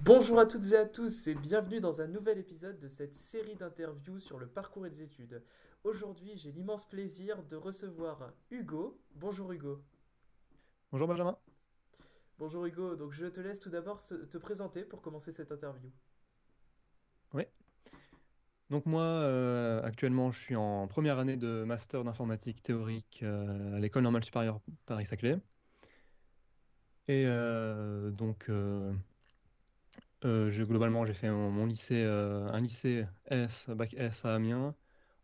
Bonjour 0.00 0.38
à 0.38 0.46
toutes 0.46 0.72
et 0.72 0.76
à 0.76 0.84
tous 0.84 1.26
et 1.26 1.34
bienvenue 1.34 1.80
dans 1.80 2.00
un 2.00 2.06
nouvel 2.06 2.38
épisode 2.38 2.78
de 2.78 2.88
cette 2.88 3.14
série 3.14 3.56
d'interviews 3.56 4.18
sur 4.18 4.38
le 4.38 4.46
parcours 4.46 4.86
et 4.86 4.90
les 4.90 5.02
études. 5.02 5.42
Aujourd'hui, 5.84 6.32
j'ai 6.36 6.52
l'immense 6.52 6.88
plaisir 6.88 7.42
de 7.42 7.56
recevoir 7.56 8.32
Hugo. 8.50 9.00
Bonjour 9.14 9.52
Hugo. 9.52 9.82
Bonjour 10.92 11.08
Benjamin. 11.08 11.36
Bonjour 12.38 12.66
Hugo, 12.66 12.94
donc 12.96 13.12
je 13.12 13.26
te 13.26 13.40
laisse 13.40 13.58
tout 13.58 13.70
d'abord 13.70 14.00
te 14.00 14.38
présenter 14.38 14.84
pour 14.84 15.00
commencer 15.00 15.32
cette 15.32 15.50
interview. 15.50 15.90
Oui. 17.32 17.44
Donc 18.70 18.84
moi, 18.86 19.02
euh, 19.02 19.80
actuellement, 19.82 20.30
je 20.30 20.40
suis 20.40 20.56
en 20.56 20.88
première 20.88 21.18
année 21.18 21.36
de 21.36 21.64
master 21.64 22.02
d'informatique 22.02 22.62
théorique 22.62 23.20
euh, 23.22 23.76
à 23.76 23.80
l'École 23.80 24.02
normale 24.02 24.24
supérieure 24.24 24.60
Paris-Saclay. 24.86 25.38
Et 27.08 27.24
euh, 27.26 28.10
donc, 28.10 28.50
euh, 30.26 30.64
globalement, 30.64 31.06
j'ai 31.06 31.14
fait 31.14 31.30
mon, 31.30 31.66
lycée, 31.66 32.02
euh, 32.02 32.48
un 32.48 32.60
lycée 32.60 33.06
S, 33.26 33.68
bac 33.68 33.94
S 33.96 34.24
à 34.24 34.34
Amiens. 34.34 34.74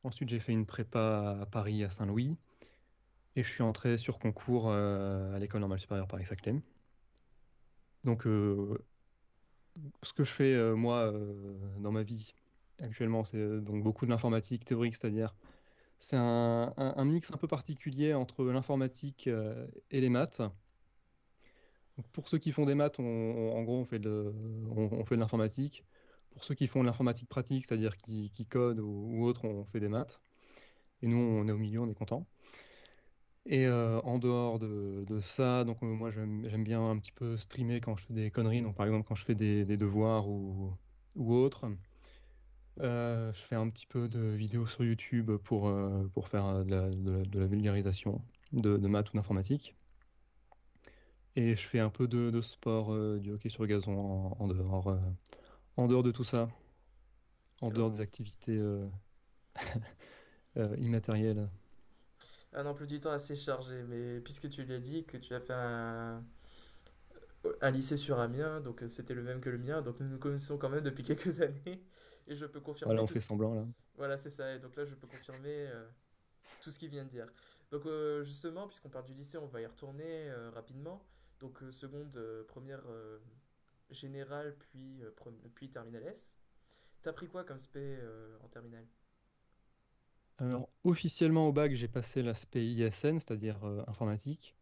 Ensuite, 0.05 0.28
j'ai 0.28 0.38
fait 0.38 0.52
une 0.52 0.66
prépa 0.66 1.38
à 1.42 1.47
Paris, 1.47 1.83
à 1.84 1.91
Saint-Louis. 1.91 2.37
Et 3.34 3.42
je 3.42 3.48
suis 3.48 3.62
entré 3.62 3.98
sur 3.98 4.19
concours 4.19 4.70
euh, 4.70 5.34
à 5.34 5.38
l'École 5.38 5.61
normale 5.61 5.80
supérieure 5.80 6.06
Paris-Saclay. 6.06 6.62
Donc, 8.05 8.25
ce 8.25 10.12
que 10.15 10.25
je 10.25 10.33
fais, 10.33 10.75
moi, 10.75 11.12
dans 11.78 11.92
ma 11.92 12.03
vie 12.03 12.34
actuellement, 12.80 13.25
c'est 13.25 13.61
donc 13.61 13.83
beaucoup 13.83 14.06
de 14.06 14.11
l'informatique 14.11 14.64
théorique, 14.64 14.97
c'est-à-dire 14.97 15.34
c'est 15.98 16.16
un, 16.16 17.05
mix 17.05 17.30
un 17.33 17.37
peu 17.37 17.47
particulier 17.47 18.12
entre 18.12 18.45
l'informatique 18.45 19.30
et 19.92 20.00
les 20.00 20.09
maths. 20.09 20.42
Pour 22.12 22.28
ceux 22.28 22.38
qui 22.38 22.52
font 22.52 22.64
des 22.64 22.74
maths, 22.74 22.98
on- 22.98 23.52
en 23.55 23.62
gros, 23.62 23.78
on 23.78 23.84
fait 23.84 23.98
de, 23.98 24.33
l'informatique. 25.10 25.84
Pour 26.30 26.45
ceux 26.45 26.55
qui 26.55 26.66
font 26.66 26.80
de 26.80 26.87
l'informatique 26.87 27.28
pratique, 27.28 27.67
c'est-à-dire 27.67 27.97
qui, 27.98 28.30
codent 28.48 28.80
ou, 28.80 29.19
ou 29.19 29.25
autre, 29.25 29.44
on 29.44 29.64
fait 29.67 29.80
des 29.80 29.89
maths. 29.89 30.20
Et 31.02 31.08
nous, 31.08 31.19
on 31.19 31.47
est 31.48 31.52
au 31.52 31.58
milieu, 31.58 31.80
on 31.80 31.89
est 31.89 31.94
content. 31.94 32.27
Et 33.47 33.67
euh, 33.67 34.00
en 34.02 34.19
dehors 34.19 34.58
de, 34.58 35.05
ça, 35.22 35.64
donc 35.64 35.83
euh, 35.83 35.86
moi 35.86 36.11
j'aime 36.11 36.64
bien 36.64 36.80
un 36.80 36.98
petit 36.98 37.12
peu 37.12 37.36
streamer 37.36 37.80
quand 37.80 37.97
je 37.97 38.05
fais 38.05 38.14
des 38.14 38.30
conneries. 38.30 38.62
Donc 38.62 38.77
par 38.77 38.86
exemple 38.86 39.06
quand 39.08 39.14
je 39.17 39.24
fais 39.24 39.34
des, 39.34 39.64
devoirs 39.77 40.28
ou, 40.28 40.77
autre. 41.17 41.67
Euh, 42.80 43.33
je 43.33 43.41
fais 43.41 43.56
un 43.56 43.69
petit 43.69 43.86
peu 43.86 44.08
de 44.08 44.20
vidéos 44.20 44.67
sur 44.67 44.84
YouTube 44.84 45.33
pour, 45.45 45.69
faire 46.28 46.64
de 46.64 46.70
la, 46.70 47.47
vulgarisation 47.47 48.22
de 48.52 48.77
maths 48.77 49.12
ou 49.12 49.17
d'informatique. 49.17 49.77
Et 51.36 51.56
je 51.56 51.69
fais 51.69 51.78
un 51.78 51.91
peu 51.91 52.08
de, 52.08 52.30
de 52.30 52.41
sport, 52.41 52.92
euh, 52.94 53.19
du 53.20 53.33
hockey 53.33 53.48
sur 53.50 53.66
gazon 53.66 53.92
en, 53.98 54.36
en 54.38 54.48
dehors, 54.48 54.88
euh, 54.88 54.98
en 55.77 55.89
dehors 55.89 56.02
de 56.05 56.12
tout 56.12 56.24
ça, 56.24 56.48
en 57.62 57.70
dehors 57.70 57.91
des 57.91 58.00
activités 58.00 58.58
euh, 58.58 58.86
euh, 60.56 60.77
immatérielles. 60.78 61.48
Un 62.55 62.66
emploi 62.66 62.86
du 62.86 63.00
temps 63.00 63.11
assez 63.12 63.36
chargé, 63.36 63.83
mais 63.84 64.20
puisque 64.20 64.48
tu 64.50 64.64
l'as 64.64 64.78
dit 64.78 65.05
que 65.05 65.16
tu 65.16 65.34
as 65.34 65.41
fait 65.41 65.55
un, 65.55 66.22
un 67.61 67.70
lycée 67.70 67.96
sur 67.96 68.19
Amiens, 68.20 68.61
donc 68.61 68.83
c'était 68.89 69.14
le 69.14 69.22
même 69.22 69.41
que 69.41 69.50
le 69.50 69.58
mien, 69.58 69.83
donc 69.83 70.00
nous 70.00 70.08
nous 70.08 70.19
connaissons 70.19 70.58
quand 70.58 70.69
même 70.69 70.83
depuis 70.83 71.02
quelques 71.05 71.41
années 71.41 71.83
et 72.27 72.34
je 72.36 72.46
peux 72.46 72.61
Voilà, 72.84 73.02
confirmer 73.02 73.02
on 73.02 73.08
fait 73.08 73.20
ce 73.20 73.27
semblant 73.28 73.55
là. 73.55 73.67
Voilà, 73.96 74.19
c'est 74.19 74.30
ça. 74.30 74.55
Et 74.55 74.58
donc 74.58 74.77
là, 74.77 74.84
je 74.84 74.94
peux 74.94 75.06
confirmer 75.06 75.69
tout 76.61 76.70
ce 76.70 76.78
qu'il 76.78 76.91
vient 76.91 77.05
de 77.05 77.11
dire. 77.11 77.28
Donc 77.70 77.84
justement, 78.24 78.67
puisqu'on 78.69 78.91
parle 78.91 79.06
du 79.06 79.14
lycée, 79.14 79.39
on 79.39 79.46
va 79.46 79.61
y 79.61 79.67
retourner 79.67 80.33
rapidement. 80.55 81.05
Donc 81.43 81.61
euh, 81.65 81.73
seconde, 81.73 82.17
euh, 82.17 82.45
première 82.45 82.83
euh, 82.89 83.19
générale, 83.91 84.57
puis, 84.59 85.03
puis 85.57 85.69
terminale 85.69 86.05
S. 86.05 86.39
T'as 87.03 87.12
pris 87.12 87.27
quoi 87.27 87.43
comme 87.43 87.59
spé 87.59 87.98
en 88.45 88.48
terminale? 88.48 88.87
Alors, 90.39 90.69
officiellement 90.85 91.48
au 91.48 91.52
bac, 91.52 91.75
j'ai 91.75 91.89
passé 91.89 92.23
l'aspect 92.23 92.64
ISN, 92.64 93.19
c'est-à-dire 93.19 93.58
informatique. 93.89 94.55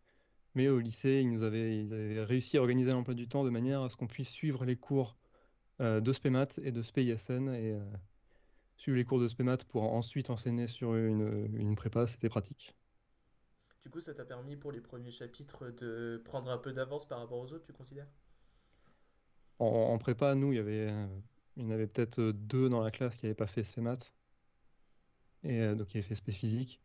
Mais 0.54 0.68
au 0.68 0.80
lycée, 0.80 1.20
ils 1.22 1.30
nous 1.30 1.42
avaient, 1.42 2.24
réussi 2.24 2.56
à 2.56 2.60
organiser 2.60 2.92
l'emploi 2.92 3.12
du 3.14 3.28
temps 3.28 3.44
de 3.44 3.50
manière 3.50 3.82
à 3.82 3.90
ce 3.90 3.96
qu'on 3.96 4.06
puisse 4.06 4.30
suivre 4.30 4.64
les 4.64 4.76
cours 4.76 5.16
euh, 5.80 6.00
de 6.00 6.12
SPEMAT 6.14 6.58
et 6.62 6.72
de 6.72 6.82
SPISN 6.82 7.50
et 7.50 7.78
suivre 8.78 8.96
les 8.96 9.04
cours 9.04 9.20
de 9.20 9.28
SPEMAT 9.28 9.58
pour 9.68 9.82
ensuite 9.92 10.30
enseigner 10.30 10.66
sur 10.66 10.94
une, 10.96 11.50
une 11.54 11.76
prépa, 11.76 12.08
c'était 12.08 12.30
pratique. 12.30 12.74
Du 13.82 13.90
coup, 13.90 14.00
ça 14.00 14.14
t'a 14.14 14.24
permis 14.24 14.56
pour 14.56 14.72
les 14.72 14.80
premiers 14.80 15.10
chapitres 15.10 15.68
de 15.68 16.18
prendre 16.24 16.50
un 16.50 16.56
peu 16.56 16.72
d'avance 16.72 17.06
par 17.06 17.18
rapport 17.18 17.40
aux 17.40 17.52
autres, 17.52 17.66
tu 17.66 17.74
considères? 17.74 18.08
En, 19.60 19.66
en 19.66 19.98
prépa, 19.98 20.34
nous, 20.34 20.52
il 20.52 20.56
y 20.56 20.58
avait, 20.58 20.90
euh, 20.90 21.06
il 21.56 21.62
y 21.62 21.66
en 21.66 21.70
avait 21.70 21.86
peut-être 21.86 22.18
euh, 22.20 22.32
deux 22.32 22.68
dans 22.68 22.80
la 22.82 22.90
classe 22.90 23.16
qui 23.16 23.26
n'avaient 23.26 23.34
pas 23.36 23.46
fait 23.46 23.62
SPEMAT 23.64 23.98
et 25.42 25.60
euh, 25.60 25.74
donc 25.74 25.88
qui 25.88 25.98
avaient 25.98 26.06
fait 26.06 26.14
SP 26.14 26.32
physique. 26.32 26.80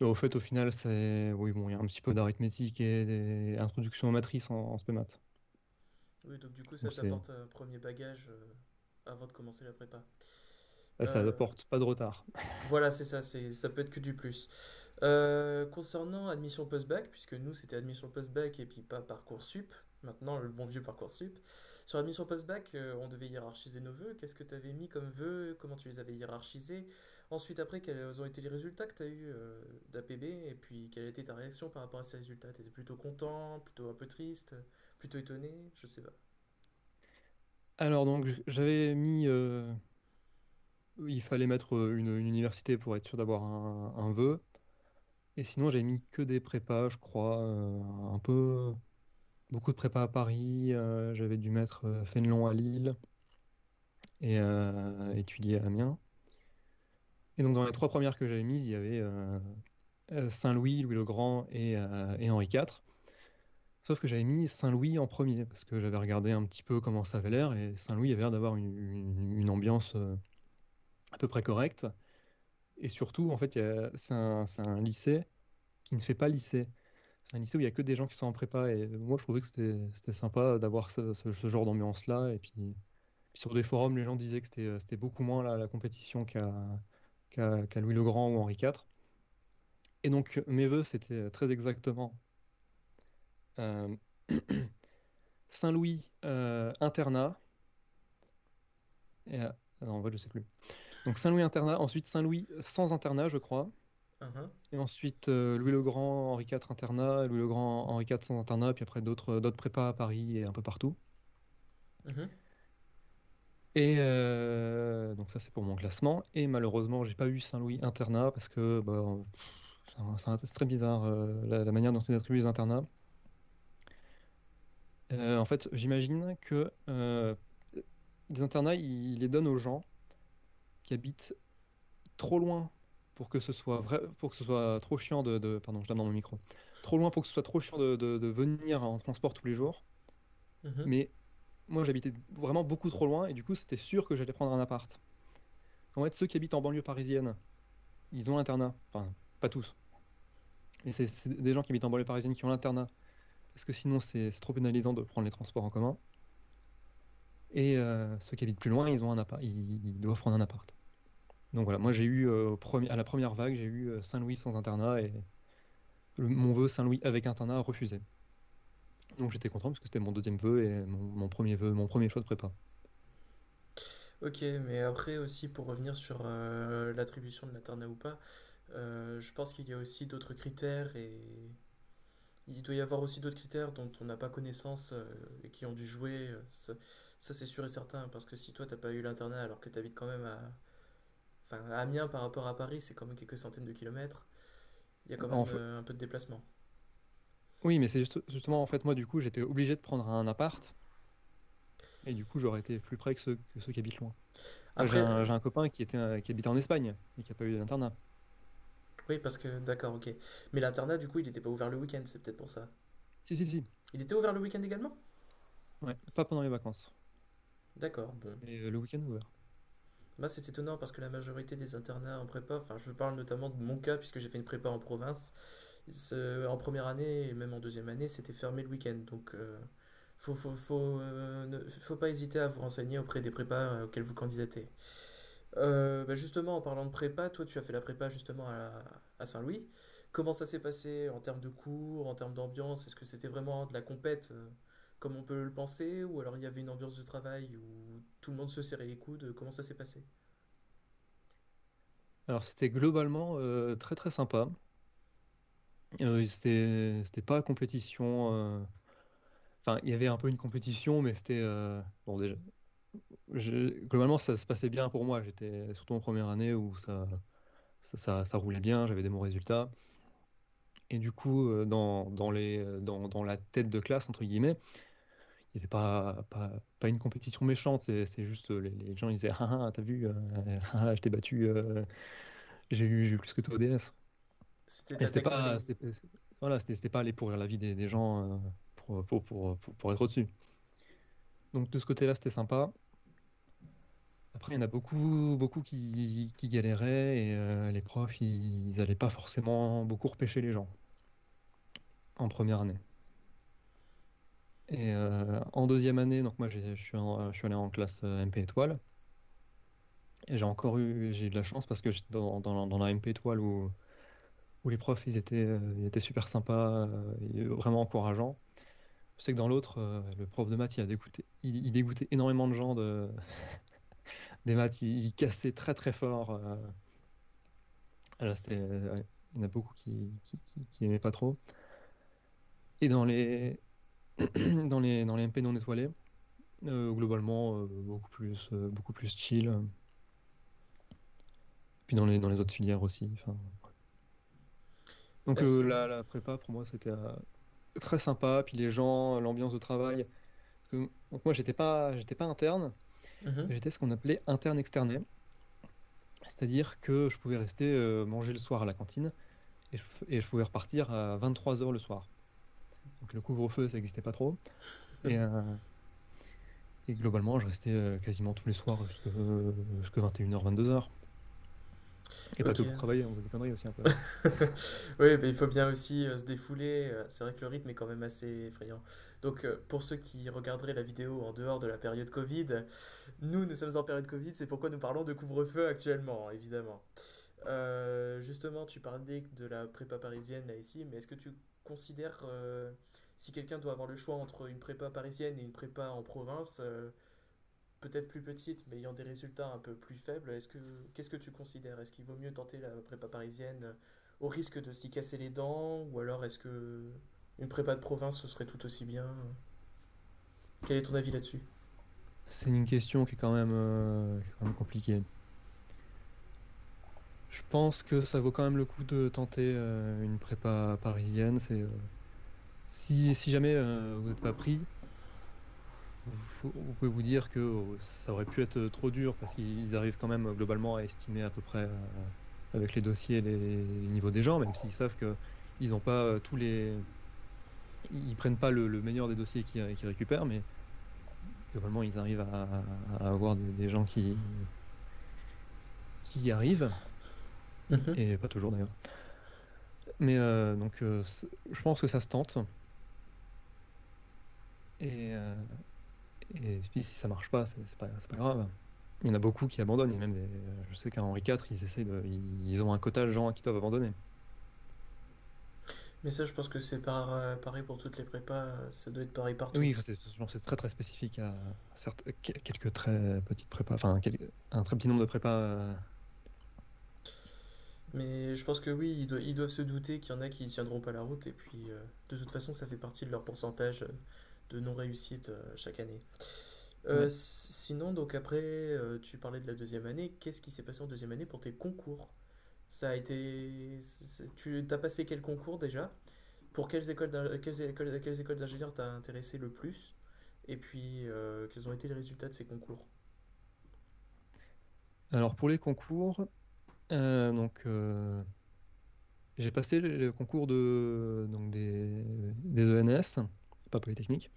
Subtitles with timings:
[0.00, 2.80] Mais au fait, au final, c'est oui, bon, il y a un petit peu d'arithmétique
[2.82, 5.06] et des introductions aux matrices en, en SPEMAT.
[6.24, 8.30] Oui, donc du coup, ça t'apporte un premier bagage
[9.06, 10.04] avant de commencer la prépa.
[11.06, 12.26] Ça Euh, apporte pas de retard.
[12.68, 14.48] Voilà, c'est ça, ça peut être que du plus.
[15.02, 20.48] Euh, concernant admission post-bac, puisque nous c'était admission post-bac et puis pas Parcoursup, maintenant le
[20.48, 21.38] bon vieux Parcoursup.
[21.86, 24.16] Sur admission post-bac, euh, on devait hiérarchiser nos vœux.
[24.20, 25.56] Qu'est-ce que tu avais mis comme vœux?
[25.60, 26.86] Comment tu les avais hiérarchisés?
[27.30, 29.32] Ensuite, après, quels ont été les résultats que tu as eu
[29.92, 30.22] d'APB?
[30.24, 32.52] Et puis, quelle a été ta réaction par rapport à ces résultats?
[32.52, 34.54] Tu étais plutôt content, plutôt un peu triste,
[34.98, 35.70] plutôt étonné?
[35.74, 36.12] Je sais pas.
[37.78, 39.72] Alors donc j'avais mis, euh,
[41.06, 44.40] il fallait mettre euh, une, université pour être sûr d'avoir un, vœu.
[45.36, 47.80] Et sinon j'avais mis que des prépas, je crois, euh,
[48.12, 48.72] un peu
[49.50, 50.74] beaucoup de prépas à Paris.
[50.74, 52.96] euh, j'avais dû mettre euh, Fénelon à Lille
[54.20, 55.98] et euh, étudier à Amiens.
[57.38, 59.38] Et donc dans les trois premières que j'avais mises, il y avait euh,
[60.12, 62.82] euh, Saint-Louis, Louis-le-Grand et, euh, et Henri IV.
[63.82, 67.04] Sauf que j'avais mis Saint-Louis en premier parce que j'avais regardé un petit peu comment
[67.04, 70.16] ça avait l'air et Saint-Louis avait l'air d'avoir une, ambiance euh,
[71.18, 71.86] à peu près correcte.
[72.76, 73.58] Et surtout, en fait,
[73.96, 75.24] c'est un, un lycée
[75.84, 76.68] qui ne fait pas lycée.
[77.24, 78.70] C'est un lycée où il y a que des gens qui sont en prépa.
[78.72, 81.12] Et moi, je trouvais que c'était sympa d'avoir ce,
[81.44, 82.32] genre d'ambiance-là.
[82.32, 82.76] Et puis,
[83.34, 88.04] sur des forums, les gens disaient que c'était beaucoup moins la, compétition qu'à Louis le
[88.04, 88.72] Grand ou Henri IV.
[90.04, 92.16] Et donc, mes vœux, c'était très exactement
[93.58, 93.94] euh,
[95.50, 97.40] Saint-Louis euh, internat.
[99.30, 99.50] Et, euh,
[99.82, 100.44] non, en fait, je sais plus.
[101.04, 103.70] Donc Saint-Louis internat, ensuite Saint-Louis sans internat, je crois.
[104.20, 104.50] Uhum.
[104.72, 108.38] Et ensuite euh, Louis le Grand, Henri IV internat, Louis le Grand, Henri IV sans
[108.40, 110.96] internat, puis après d'autres d'autres prépas à Paris et un peu partout.
[112.04, 112.28] Mhm.
[113.74, 116.24] Et euh, donc ça c'est pour mon classement.
[116.34, 119.24] Et malheureusement j'ai pas eu Saint-Louis internat parce que bah,
[120.38, 122.86] c'est très bizarre euh, la, la manière dont ils attribuent les internats.
[125.12, 127.34] Euh, en fait j'imagine que euh,
[128.30, 129.87] les internats ils les donnent aux gens
[130.88, 131.36] qui habitent
[132.16, 132.70] trop loin
[133.14, 135.88] pour que ce soit vrai, pour que ce soit trop chiant de, de- pardon, je
[135.88, 136.38] dans mon micro.
[136.82, 139.46] Trop loin pour que ce soit trop chiant de, de- de venir en transport tous
[139.46, 139.82] les jours.
[140.64, 140.84] Mhm.
[140.86, 141.10] Mais
[141.68, 144.60] moi j'habitais vraiment beaucoup trop loin et du coup c'était sûr que j'allais prendre un
[144.60, 144.98] appart.
[145.94, 147.34] En fait, ceux qui habitent en banlieue parisienne,
[148.12, 148.74] ils ont l'internat.
[148.88, 149.76] Enfin, pas tous.
[150.86, 152.86] Mais c'est des gens qui habitent en banlieue parisienne qui ont l'internat.
[153.52, 155.98] Parce que sinon, c'est trop pénalisant de prendre les transports en commun.
[157.50, 160.40] Et euh, ceux qui habitent plus loin, ils, ont un appart, ils, doivent prendre un
[160.40, 160.74] appart.
[161.54, 162.56] Donc voilà, moi j'ai eu, euh,
[162.90, 165.12] à la première vague, j'ai eu euh, Saint-Louis sans internat et
[166.18, 168.00] mon vœu Saint-Louis avec internat refusé.
[169.18, 172.08] Donc j'étais content parce que c'était mon deuxième vœu et mon, premier vœu, mon premier
[172.08, 172.52] choix de prépa.
[174.20, 178.18] Ok, mais après aussi pour revenir sur l'attribution de l'internat ou pas,
[178.74, 181.18] je pense qu'il y a aussi d'autres critères et
[182.48, 184.92] il doit y avoir aussi d'autres critères dont on n'a pas connaissance
[185.44, 186.30] et qui ont dû jouer.
[186.48, 186.74] Ça,
[187.18, 189.78] c'est sûr et certain, parce que si toi, t'as pas eu l'internat alors que tu
[189.78, 190.52] habites quand même à...
[191.50, 194.26] Enfin, à Amiens par rapport à Paris, c'est quand même quelques centaines de kilomètres.
[195.06, 196.42] Il y a quand même euh, un peu de déplacement.
[197.64, 200.74] Oui, mais c'est justement, en fait, moi, du coup, j'étais obligé de prendre un appart.
[202.04, 204.14] Et du coup, j'aurais été plus près que ceux, que ceux qui habitent loin.
[204.84, 207.96] J'ai un, copain qui, était, qui habitait en Espagne et qui n'a pas eu d'internat.
[209.08, 210.14] Oui, parce que, d'accord, ok.
[210.52, 212.68] Mais l'internat, du coup, il n'était pas ouvert le week-end, c'est peut-être pour ça.
[213.22, 213.64] Si, si, si.
[213.92, 214.96] Il était ouvert le week-end également?
[215.80, 216.94] Ouais, pas pendant les vacances.
[217.76, 218.36] D'accord, bon.
[218.46, 219.30] Et euh, le week-end ouvert.
[220.18, 223.50] Bah, c'est étonnant parce que la majorité des internats en prépa, enfin, je parle notamment
[223.50, 225.32] de mon cas puisque j'ai fait une prépa en province.
[226.48, 228.96] En première année et même en deuxième année, c'était fermé le week-end.
[229.06, 229.58] Donc, euh,
[230.18, 230.36] faut,
[230.66, 234.68] euh, faut, pas hésiter à vous renseigner auprès des prépas auxquels vous candidatez.
[235.54, 238.46] Bah, justement, en parlant de prépa, toi, tu as fait la prépa justement
[239.18, 239.66] à Saint-Louis.
[240.10, 242.86] Comment ça s'est passé en termes de cours, en termes d'ambiance?
[242.86, 244.32] Est-ce que c'était vraiment de la compète
[244.98, 248.02] comme on peut le penser Ou alors il y avait une ambiance de travail où
[248.20, 250.02] tout le monde se serrait les coudes Comment ça s'est passé?
[252.28, 254.50] Alors c'était globalement euh, très très sympa.
[256.02, 258.34] Euh, c'était pas compétition.
[258.34, 258.60] Euh,
[259.64, 261.42] enfin, il y avait un peu une compétition, mais c'était.
[262.06, 262.34] Bon, déjà.
[263.30, 265.22] Globalement, ça se passait bien pour moi.
[265.22, 267.06] J'étais surtout en première année où ça,
[267.82, 269.70] ça, ça, roulait bien, j'avais des bons résultats.
[270.90, 274.56] Et du coup, dans, dans la tête de classe, entre guillemets,
[275.54, 279.14] il n'y avait pas, pas, pas, une compétition méchante, c'est juste les, les, gens ils
[279.14, 280.12] disaient Ah, ah t'as vu, euh,
[280.74, 281.82] ah, je t'ai battu, euh,
[282.70, 283.92] j'ai eu, eu, plus que toi au DS.
[284.66, 285.58] C'était pas,
[286.40, 288.36] voilà, c'était pas aller pourrir la vie des, des gens euh,
[288.76, 290.28] pour, pour, pour, pour, être au-dessus.
[291.54, 292.70] Donc de ce côté-là, c'était sympa.
[294.34, 298.94] Après, il y en a beaucoup, beaucoup qui, qui galéraient et les profs, ils n'allaient
[298.94, 300.68] pas forcément beaucoup repêcher les gens
[302.18, 302.78] en première année.
[304.70, 308.78] Et euh, en deuxième année, donc moi je suis, allé en classe euh, MP étoile.
[310.26, 313.08] Et j'ai encore eu, j'ai eu de la chance parce que j'étais dans, la MP
[313.08, 313.70] étoile où,
[314.66, 316.86] les profs ils étaient, euh, super sympas,
[317.32, 318.38] vraiment encourageants.
[319.16, 319.80] Je sais que dans l'autre,
[320.18, 320.96] le prof de maths il a
[321.42, 323.08] il, dégoûtait énormément de gens de,
[324.46, 326.38] des maths, il, cassait très très fort.
[328.20, 330.38] il y en a beaucoup qui, qui,
[330.70, 331.38] qui, aimaient pas trop.
[332.80, 333.58] Et dans les,
[334.68, 335.90] dans, les, dans les MP non étoilés.
[336.66, 339.52] Euh, globalement, euh, beaucoup, plus, euh, beaucoup plus chill.
[341.86, 343.10] Puis dans les, dans les autres filières aussi.
[345.26, 346.92] Donc la, la, prépa, pour moi, c'était
[347.80, 348.42] très sympa.
[348.44, 350.06] Puis les gens, l'ambiance de travail.
[350.72, 352.72] Donc moi, j'étais pas, j'étais pas interne.
[353.24, 353.46] Mhm.
[353.50, 355.00] J'étais ce qu'on appelait interne externé.
[356.26, 359.12] C'est-à-dire que je pouvais rester manger le soir à la cantine
[359.72, 362.08] et je, et je pouvais repartir à 23h le soir.
[363.00, 364.36] Donc le couvre-feu, ça n'existait pas trop.
[365.04, 365.42] Et, euh,
[366.88, 368.78] et, globalement, je restais euh, quasiment tous les soirs
[369.80, 370.84] jusqu'à 21h, 22h.
[372.38, 373.82] Et pas tout pour travailler, on faisait des conneries aussi un peu.
[374.98, 376.90] oui, mais il faut bien aussi euh, se défouler.
[377.10, 378.82] C'est vrai que le rythme est quand même assez effrayant.
[379.20, 382.64] Donc, pour ceux qui regarderaient la vidéo en dehors de la période Covid,
[383.20, 386.82] nous, nous sommes en période Covid, c'est pourquoi nous parlons de couvre-feu actuellement, évidemment.
[388.20, 391.32] justement, tu parlais de la prépa parisienne là ici, mais est-ce que tu
[391.68, 392.72] considère euh,
[393.16, 396.60] si quelqu'un doit avoir le choix entre une prépa parisienne et une prépa en province,
[396.60, 396.90] euh,
[397.80, 400.58] peut-être plus petite, mais ayant des résultats un peu plus faibles, est-ce que
[400.94, 401.78] qu'est-ce que tu considères?
[401.78, 403.74] Est-ce qu'il vaut mieux tenter la prépa parisienne
[404.20, 406.90] au risque de s'y casser les dents, ou alors est-ce que
[407.38, 409.06] une prépa de province ce serait tout aussi bien?
[410.66, 411.40] Quel est ton avis là-dessus?
[412.26, 415.02] C'est une question qui est euh, quand même compliquée.
[417.30, 421.38] Je pense que ça vaut quand même le coup de tenter euh, une prépa parisienne.
[421.38, 421.68] C'est euh,
[422.70, 424.60] si, si, jamais euh, vous n'êtes pas pris,
[426.42, 430.08] vous, pouvez vous dire que ça aurait pu être trop dur parce qu'ils arrivent quand
[430.08, 431.68] même globalement à estimer à peu près
[432.54, 436.72] avec les dossiers les, niveaux des gens, même s'ils savent qu'ils n'ont pas tous les,
[437.90, 440.42] ils prennent pas le, meilleur des dossiers qu'ils récupèrent, mais
[441.52, 444.16] globalement, ils arrivent à, avoir des, gens qui,
[446.04, 446.70] qui y arrivent.
[447.70, 447.94] Mhm.
[447.96, 448.70] Et pas toujours d'ailleurs.
[450.00, 451.02] Mais euh, donc, euh,
[451.50, 452.38] je pense que ça se tente.
[454.80, 455.34] Et, euh,
[456.34, 458.46] et puis si ça marche pas, c'est pas, pas grave.
[459.02, 459.96] Il y en a beaucoup qui abandonnent.
[459.96, 460.14] même
[460.70, 463.42] je sais qu'à Henri IV, ils essayent de, ils, ont un quota de gens qui
[463.42, 463.92] doivent abandonner.
[466.04, 468.46] Mais ça, je pense que c'est pareil pour toutes les prépas.
[468.70, 469.58] Ça doit être pareil partout.
[469.58, 471.34] Oui, c'est très très spécifique à
[471.74, 474.00] certes, quelques très petites prépas, enfin
[474.52, 475.74] un très petit nombre de prépas
[477.94, 480.48] mais je pense que oui, ils, doivent, se douter qu'il y en a qui ne
[480.48, 481.26] tiendront pas la route.
[481.26, 481.80] Et puis, euh,
[482.10, 483.88] de toute façon, ça fait partie de leur pourcentage euh,
[484.50, 486.02] de non-réussite euh, chaque année.
[487.10, 490.14] Sinon, donc après, tu parlais de la deuxième année.
[490.20, 492.08] Qu'est-ce qui s'est passé en deuxième année pour tes concours?
[492.68, 493.78] Ça a été.
[494.36, 495.92] Tu as passé quel concours déjà?
[496.54, 499.94] Pour quelles écoles quelles écoles, quelles écoles d'ingénieurs t'as intéressé le plus?
[500.46, 501.06] Et puis,
[501.52, 502.86] quels ont été les résultats de ces concours?
[505.12, 506.26] Alors, pour les concours,
[506.92, 508.22] euh, donc, euh,
[509.38, 512.04] j'ai passé le, concours de, donc des,
[512.44, 513.26] des ENS,
[513.70, 514.30] pas Polytechnique,